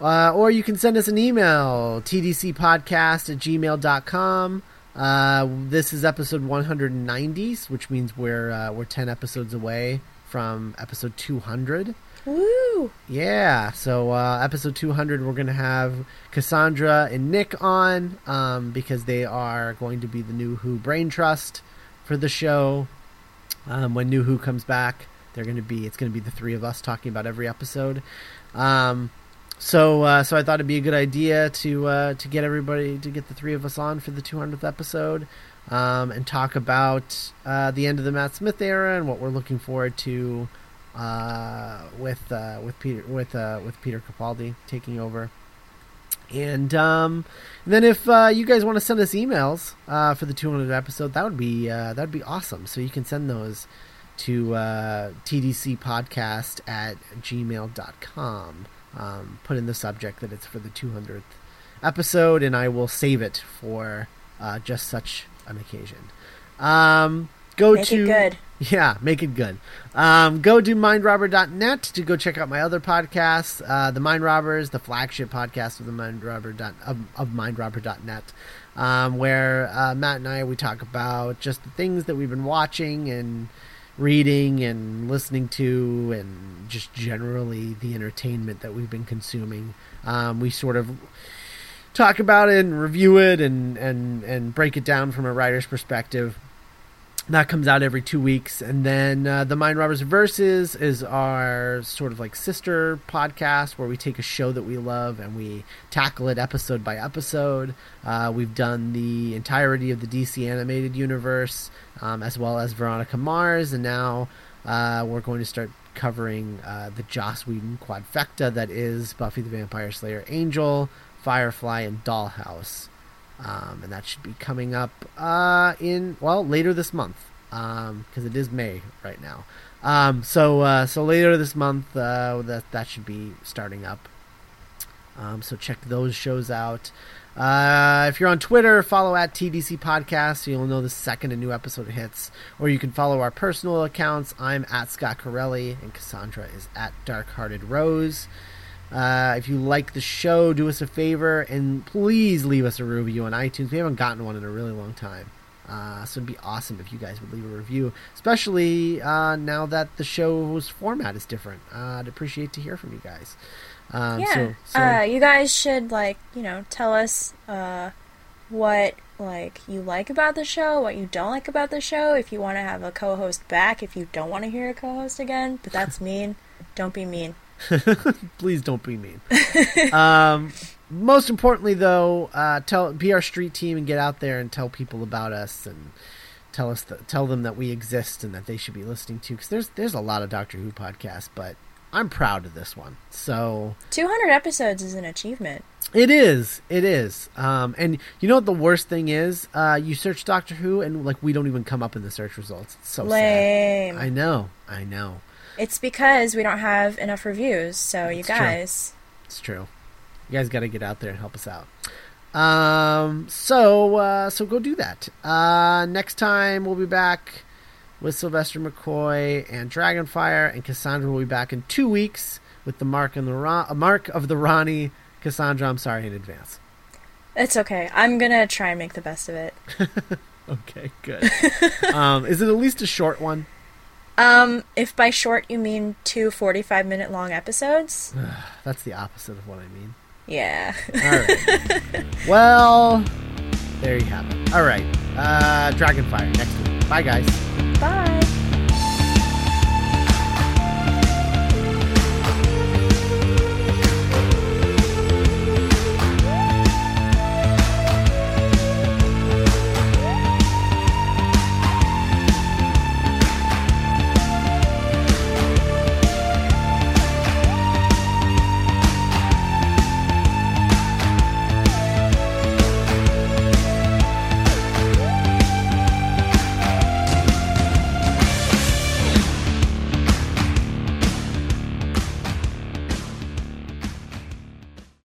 Uh, 0.00 0.32
or 0.34 0.50
you 0.50 0.62
can 0.62 0.76
send 0.76 0.96
us 0.96 1.06
an 1.06 1.16
email, 1.16 2.02
tdcpodcast 2.04 3.30
at 3.30 3.38
gmail.com. 3.38 4.62
Uh, 4.94 5.48
this 5.50 5.92
is 5.92 6.04
episode 6.04 6.44
190, 6.44 7.54
which 7.68 7.88
means 7.88 8.16
we're, 8.16 8.50
uh, 8.50 8.72
we're 8.72 8.84
10 8.84 9.08
episodes 9.08 9.54
away 9.54 10.00
from 10.26 10.74
episode 10.78 11.16
200. 11.16 11.94
Woo! 12.24 12.90
Yeah, 13.08 13.72
so 13.72 14.12
uh, 14.12 14.40
episode 14.42 14.76
200, 14.76 15.24
we're 15.24 15.32
going 15.32 15.46
to 15.46 15.52
have 15.52 16.06
Cassandra 16.30 17.08
and 17.10 17.30
Nick 17.30 17.60
on 17.62 18.18
um, 18.26 18.70
because 18.70 19.06
they 19.06 19.24
are 19.24 19.74
going 19.74 20.00
to 20.00 20.06
be 20.06 20.22
the 20.22 20.32
new 20.32 20.56
Who 20.56 20.76
Brain 20.76 21.08
Trust 21.08 21.62
for 22.04 22.16
the 22.16 22.28
show. 22.28 22.86
Um, 23.66 23.94
when 23.94 24.08
New 24.08 24.22
Who 24.24 24.38
comes 24.38 24.64
back, 24.64 25.06
they're 25.34 25.44
going 25.44 25.56
to 25.56 25.62
be 25.62 25.86
it's 25.86 25.96
going 25.96 26.10
to 26.10 26.14
be 26.14 26.20
the 26.20 26.30
three 26.30 26.54
of 26.54 26.64
us 26.64 26.80
talking 26.80 27.10
about 27.10 27.26
every 27.26 27.48
episode. 27.48 28.02
Um, 28.54 29.10
so 29.62 30.02
uh, 30.02 30.24
so 30.24 30.36
I 30.36 30.42
thought 30.42 30.54
it'd 30.54 30.66
be 30.66 30.76
a 30.76 30.80
good 30.80 30.92
idea 30.92 31.48
to 31.48 31.86
uh, 31.86 32.14
to 32.14 32.26
get 32.26 32.42
everybody 32.42 32.98
to 32.98 33.10
get 33.10 33.28
the 33.28 33.34
three 33.34 33.54
of 33.54 33.64
us 33.64 33.78
on 33.78 34.00
for 34.00 34.10
the 34.10 34.20
200th 34.20 34.64
episode 34.64 35.28
um, 35.70 36.10
and 36.10 36.26
talk 36.26 36.56
about 36.56 37.30
uh, 37.46 37.70
the 37.70 37.86
end 37.86 38.00
of 38.00 38.04
the 38.04 38.10
Matt 38.10 38.34
Smith 38.34 38.60
era 38.60 38.96
and 38.96 39.06
what 39.06 39.20
we're 39.20 39.28
looking 39.28 39.60
forward 39.60 39.96
to 39.98 40.48
uh, 40.96 41.82
with 41.96 42.32
uh, 42.32 42.58
with 42.64 42.76
Peter 42.80 43.04
with 43.06 43.36
uh, 43.36 43.60
with 43.64 43.80
Peter 43.82 44.02
Capaldi 44.02 44.56
taking 44.66 44.98
over. 44.98 45.30
And 46.28 46.74
um, 46.74 47.24
then 47.64 47.84
if 47.84 48.06
you 48.06 48.44
guys 48.44 48.64
want 48.64 48.74
to 48.76 48.80
send 48.80 48.98
us 48.98 49.14
emails 49.14 49.74
for 50.16 50.26
the 50.26 50.34
200th 50.34 50.76
episode, 50.76 51.12
that 51.12 51.22
would 51.22 51.36
be 51.36 51.68
that 51.68 51.96
would 51.96 52.10
be 52.10 52.24
awesome. 52.24 52.66
So 52.66 52.80
you 52.80 52.90
can 52.90 53.04
send 53.04 53.30
those 53.30 53.68
to 54.18 54.46
tdcpodcast 55.24 56.60
at 56.66 56.96
gmail.com. 57.20 58.66
Um, 58.96 59.38
put 59.44 59.56
in 59.56 59.66
the 59.66 59.74
subject 59.74 60.20
that 60.20 60.32
it's 60.32 60.46
for 60.46 60.58
the 60.58 60.68
200th 60.68 61.22
episode, 61.82 62.42
and 62.42 62.54
I 62.54 62.68
will 62.68 62.88
save 62.88 63.22
it 63.22 63.38
for 63.38 64.08
uh, 64.40 64.58
just 64.58 64.88
such 64.88 65.26
an 65.46 65.56
occasion. 65.56 66.10
Um, 66.58 67.28
go 67.56 67.74
Make 67.74 67.86
to 67.86 68.02
it 68.02 68.06
good. 68.06 68.38
yeah, 68.70 68.96
make 69.00 69.22
it 69.22 69.34
good. 69.34 69.58
Um, 69.94 70.40
go 70.40 70.60
to 70.60 70.74
mindrobber.net 70.74 71.82
to 71.82 72.02
go 72.02 72.16
check 72.16 72.38
out 72.38 72.48
my 72.48 72.60
other 72.60 72.80
podcasts, 72.80 73.62
uh, 73.66 73.90
The 73.90 74.00
Mind 74.00 74.22
Robbers, 74.22 74.70
the 74.70 74.78
flagship 74.78 75.30
podcast 75.30 75.80
of 75.80 75.86
the 75.86 75.92
Mind 75.92 76.22
Robber 76.22 76.52
dot, 76.52 76.74
of, 76.86 76.98
of 77.16 77.28
mindrobber.net, 77.28 78.24
um, 78.76 79.18
where 79.18 79.70
uh, 79.72 79.94
Matt 79.94 80.16
and 80.16 80.28
I 80.28 80.44
we 80.44 80.56
talk 80.56 80.82
about 80.82 81.40
just 81.40 81.62
the 81.64 81.70
things 81.70 82.04
that 82.04 82.14
we've 82.14 82.30
been 82.30 82.44
watching 82.44 83.10
and 83.10 83.48
reading 83.98 84.62
and 84.64 85.10
listening 85.10 85.48
to, 85.48 86.12
and 86.12 86.68
just 86.68 86.92
generally 86.94 87.74
the 87.74 87.94
entertainment 87.94 88.60
that 88.60 88.74
we've 88.74 88.90
been 88.90 89.04
consuming. 89.04 89.74
Um, 90.04 90.40
we 90.40 90.50
sort 90.50 90.76
of 90.76 90.90
talk 91.94 92.18
about 92.18 92.48
it 92.48 92.64
and 92.64 92.80
review 92.80 93.18
it 93.18 93.40
and 93.40 93.76
and 93.76 94.24
and 94.24 94.54
break 94.54 94.76
it 94.76 94.84
down 94.84 95.12
from 95.12 95.26
a 95.26 95.32
writer's 95.32 95.66
perspective 95.66 96.38
that 97.28 97.48
comes 97.48 97.68
out 97.68 97.82
every 97.82 98.02
two 98.02 98.20
weeks. 98.20 98.60
And 98.60 98.84
then 98.84 99.26
uh, 99.26 99.44
the 99.44 99.56
mind 99.56 99.78
robbers 99.78 100.00
verses 100.00 100.74
is 100.74 101.02
our 101.02 101.82
sort 101.82 102.12
of 102.12 102.18
like 102.18 102.34
sister 102.34 102.98
podcast 103.08 103.72
where 103.72 103.86
we 103.86 103.96
take 103.96 104.18
a 104.18 104.22
show 104.22 104.50
that 104.52 104.62
we 104.62 104.76
love 104.76 105.20
and 105.20 105.36
we 105.36 105.64
tackle 105.90 106.28
it 106.28 106.38
episode 106.38 106.82
by 106.82 106.96
episode. 106.96 107.74
Uh, 108.04 108.32
we've 108.34 108.54
done 108.54 108.92
the 108.92 109.34
entirety 109.34 109.90
of 109.90 110.00
the 110.00 110.06
dc 110.06 110.44
animated 110.48 110.96
universe 110.96 111.70
um, 112.00 112.22
as 112.22 112.38
well 112.38 112.58
as 112.58 112.72
veronica 112.72 113.16
mars. 113.16 113.72
And 113.72 113.82
now 113.82 114.28
uh, 114.64 115.04
we're 115.06 115.20
going 115.20 115.38
to 115.38 115.46
start 115.46 115.70
covering 115.94 116.58
uh, 116.64 116.90
the 116.94 117.02
joss 117.04 117.46
whedon 117.46 117.78
quadfecta 117.80 118.52
that 118.52 118.70
is 118.70 119.12
buffy 119.12 119.42
the 119.42 119.50
vampire 119.50 119.92
slayer 119.92 120.24
angel 120.26 120.88
firefly 121.22 121.82
and 121.82 122.02
dollhouse 122.02 122.88
um, 123.38 123.80
and 123.82 123.92
that 123.92 124.06
should 124.06 124.22
be 124.22 124.34
coming 124.38 124.74
up 124.74 124.90
uh, 125.18 125.74
in 125.80 126.16
well 126.20 126.44
later 126.44 126.72
this 126.74 126.92
month 126.92 127.16
because 127.50 128.24
it 128.24 128.34
is 128.34 128.50
May 128.50 128.82
right 129.02 129.20
now. 129.20 129.44
Um, 129.82 130.22
so 130.22 130.60
uh, 130.60 130.86
so 130.86 131.04
later 131.04 131.36
this 131.36 131.56
month 131.56 131.96
uh, 131.96 132.42
that 132.42 132.70
that 132.70 132.86
should 132.86 133.04
be 133.04 133.32
starting 133.42 133.84
up. 133.84 134.08
Um, 135.18 135.42
so 135.42 135.56
check 135.56 135.80
those 135.82 136.14
shows 136.14 136.50
out. 136.50 136.90
Uh, 137.36 138.06
if 138.10 138.20
you're 138.20 138.28
on 138.28 138.38
Twitter, 138.38 138.82
follow 138.82 139.16
at 139.16 139.34
TDC 139.34 139.78
Podcast 139.78 140.38
so 140.38 140.50
you'll 140.50 140.66
know 140.66 140.82
the 140.82 140.90
second 140.90 141.32
a 141.32 141.36
new 141.36 141.52
episode 141.52 141.88
hits. 141.88 142.30
Or 142.58 142.68
you 142.68 142.78
can 142.78 142.92
follow 142.92 143.20
our 143.20 143.30
personal 143.30 143.84
accounts. 143.84 144.34
I'm 144.38 144.66
at 144.70 144.90
Scott 144.90 145.18
Corelli 145.18 145.76
and 145.82 145.94
Cassandra 145.94 146.44
is 146.54 146.68
at 146.76 146.92
Darkhearted 147.06 147.68
Rose. 147.68 148.28
Uh, 148.92 149.34
if 149.38 149.48
you 149.48 149.56
like 149.56 149.94
the 149.94 150.00
show, 150.00 150.52
do 150.52 150.68
us 150.68 150.82
a 150.82 150.86
favor 150.86 151.42
and 151.42 151.84
please 151.86 152.44
leave 152.44 152.64
us 152.64 152.78
a 152.78 152.84
review 152.84 153.24
on 153.24 153.32
iTunes. 153.32 153.70
We 153.70 153.78
haven't 153.78 153.94
gotten 153.94 154.24
one 154.24 154.36
in 154.36 154.44
a 154.44 154.50
really 154.50 154.72
long 154.72 154.92
time. 154.94 155.30
Uh, 155.68 156.04
so 156.04 156.18
it'd 156.18 156.26
be 156.26 156.36
awesome 156.42 156.78
if 156.80 156.92
you 156.92 156.98
guys 156.98 157.20
would 157.20 157.32
leave 157.32 157.44
a 157.44 157.56
review, 157.56 157.92
especially 158.14 159.00
uh, 159.00 159.36
now 159.36 159.64
that 159.64 159.96
the 159.96 160.04
show's 160.04 160.68
format 160.68 161.16
is 161.16 161.24
different. 161.24 161.62
Uh, 161.74 162.00
I'd 162.00 162.08
appreciate 162.08 162.52
to 162.54 162.60
hear 162.60 162.76
from 162.76 162.92
you 162.92 163.00
guys. 163.02 163.36
Um, 163.92 164.20
yeah. 164.20 164.34
So, 164.34 164.54
so 164.66 164.80
uh, 164.80 165.00
you 165.02 165.20
guys 165.20 165.54
should 165.54 165.90
like 165.90 166.18
you 166.34 166.42
know 166.42 166.64
tell 166.68 166.92
us 166.92 167.32
uh, 167.48 167.90
what 168.48 168.96
like 169.18 169.60
you 169.68 169.80
like 169.80 170.10
about 170.10 170.34
the 170.34 170.44
show, 170.44 170.80
what 170.80 170.96
you 170.96 171.08
don't 171.10 171.30
like 171.30 171.48
about 171.48 171.70
the 171.70 171.80
show. 171.80 172.14
If 172.14 172.32
you 172.32 172.40
want 172.40 172.56
to 172.56 172.62
have 172.62 172.82
a 172.82 172.90
co-host 172.90 173.46
back, 173.48 173.82
if 173.82 173.96
you 173.96 174.08
don't 174.12 174.28
want 174.30 174.44
to 174.44 174.50
hear 174.50 174.68
a 174.68 174.74
co-host 174.74 175.20
again, 175.20 175.58
but 175.62 175.72
that's 175.72 176.00
mean. 176.02 176.36
Don't 176.74 176.94
be 176.94 177.04
mean. 177.04 177.34
please 178.38 178.62
don't 178.62 178.82
be 178.82 178.96
mean. 178.96 179.20
um, 179.92 180.52
most 180.90 181.30
importantly, 181.30 181.74
though, 181.74 182.28
uh, 182.34 182.60
tell 182.60 182.92
be 182.92 183.12
our 183.12 183.22
street 183.22 183.54
team 183.54 183.76
and 183.78 183.86
get 183.86 183.98
out 183.98 184.20
there 184.20 184.38
and 184.40 184.52
tell 184.52 184.68
people 184.68 185.02
about 185.02 185.32
us 185.32 185.66
and 185.66 185.90
tell 186.52 186.70
us 186.70 186.84
tell 187.08 187.26
them 187.26 187.42
that 187.42 187.56
we 187.56 187.70
exist 187.70 188.22
and 188.22 188.34
that 188.34 188.46
they 188.46 188.56
should 188.58 188.74
be 188.74 188.84
listening 188.84 189.18
to 189.20 189.34
because 189.34 189.48
there's 189.48 189.68
there's 189.70 189.94
a 189.94 190.00
lot 190.00 190.22
of 190.22 190.28
Doctor 190.28 190.58
Who 190.58 190.70
podcasts, 190.70 191.28
but 191.34 191.56
I'm 191.92 192.08
proud 192.08 192.46
of 192.46 192.54
this 192.54 192.76
one. 192.76 192.96
So 193.10 193.74
200 193.90 194.30
episodes 194.30 194.82
is 194.82 194.94
an 194.94 195.04
achievement. 195.04 195.64
it 195.94 196.10
is, 196.10 196.62
it 196.68 196.84
is. 196.84 197.28
Um, 197.36 197.74
and 197.78 197.98
you 198.20 198.28
know 198.28 198.36
what 198.36 198.46
the 198.46 198.52
worst 198.52 198.88
thing 198.88 199.08
is? 199.08 199.48
Uh, 199.54 199.78
you 199.82 199.94
search 199.94 200.24
Doctor 200.24 200.54
Who 200.54 200.80
and 200.82 201.04
like 201.04 201.22
we 201.22 201.32
don't 201.32 201.46
even 201.46 201.64
come 201.64 201.82
up 201.82 201.96
in 201.96 202.02
the 202.02 202.10
search 202.10 202.36
results. 202.36 202.76
It's 202.80 202.90
so 202.90 203.04
Lame. 203.04 203.94
sad. 203.94 204.02
I 204.02 204.08
know, 204.08 204.50
I 204.68 204.84
know. 204.84 205.20
It's 205.58 205.78
because 205.78 206.34
we 206.34 206.42
don't 206.42 206.58
have 206.58 206.98
enough 206.98 207.24
reviews. 207.24 207.76
So 207.76 208.08
you 208.08 208.20
It's 208.20 208.28
true. 208.28 208.36
guys, 208.38 208.92
It's 209.26 209.40
true. 209.40 209.68
You 210.30 210.38
guys 210.38 210.48
got 210.48 210.60
to 210.60 210.68
get 210.68 210.82
out 210.82 211.00
there 211.00 211.10
and 211.10 211.18
help 211.18 211.34
us 211.34 211.46
out. 211.46 211.66
Um, 212.34 213.28
so 213.28 213.96
uh, 213.96 214.30
so 214.30 214.46
go 214.46 214.58
do 214.58 214.74
that. 214.76 215.08
Uh, 215.22 215.84
next 215.86 216.14
time 216.14 216.64
we'll 216.64 216.74
be 216.76 216.86
back 216.86 217.44
with 218.00 218.14
Sylvester 218.14 218.58
McCoy 218.58 219.46
and 219.52 219.70
Dragonfire, 219.70 220.52
and 220.52 220.64
Cassandra 220.64 221.10
will 221.10 221.18
be 221.20 221.24
back 221.26 221.52
in 221.52 221.62
two 221.68 221.88
weeks 221.88 222.40
with 222.64 222.78
the 222.78 222.84
Mark 222.84 223.16
and 223.16 223.28
the 223.28 223.34
Ron- 223.34 223.66
uh, 223.68 223.74
Mark 223.74 224.08
of 224.08 224.28
the 224.28 224.36
Rani. 224.36 224.90
Cassandra, 225.20 225.68
I'm 225.68 225.78
sorry 225.78 226.06
in 226.06 226.14
advance. 226.14 226.58
it's 227.36 227.56
okay. 227.56 227.88
I'm 227.92 228.16
gonna 228.18 228.46
try 228.46 228.70
and 228.70 228.78
make 228.78 228.94
the 228.94 229.02
best 229.02 229.28
of 229.28 229.34
it. 229.34 229.54
Okay, 230.48 230.90
good. 231.02 231.22
um, 231.94 232.26
is 232.26 232.42
it 232.42 232.48
at 232.48 232.56
least 232.56 232.82
a 232.82 232.86
short 232.86 233.20
one? 233.20 233.46
Um, 234.18 234.62
if 234.76 234.94
by 234.94 235.10
short 235.10 235.46
you 235.48 235.58
mean 235.58 235.96
two 236.04 236.30
45 236.30 236.86
minute 236.86 237.10
long 237.10 237.32
episodes, 237.32 238.14
That's 238.64 238.82
the 238.82 238.92
opposite 238.92 239.32
of 239.38 239.48
what 239.48 239.58
I 239.58 239.66
mean. 239.68 239.94
yeah. 240.26 240.74
All 240.94 241.00
right. 241.10 242.04
well, 242.28 243.04
there 243.80 243.96
you 243.98 244.04
have 244.06 244.28
it. 244.30 244.54
All 244.54 244.62
right. 244.64 244.84
Uh, 245.16 245.72
Dragonfire 245.72 246.36
next 246.36 246.56
week. 246.68 246.88
Bye, 246.88 247.02
guys. 247.02 247.26
Bye. 247.80 248.20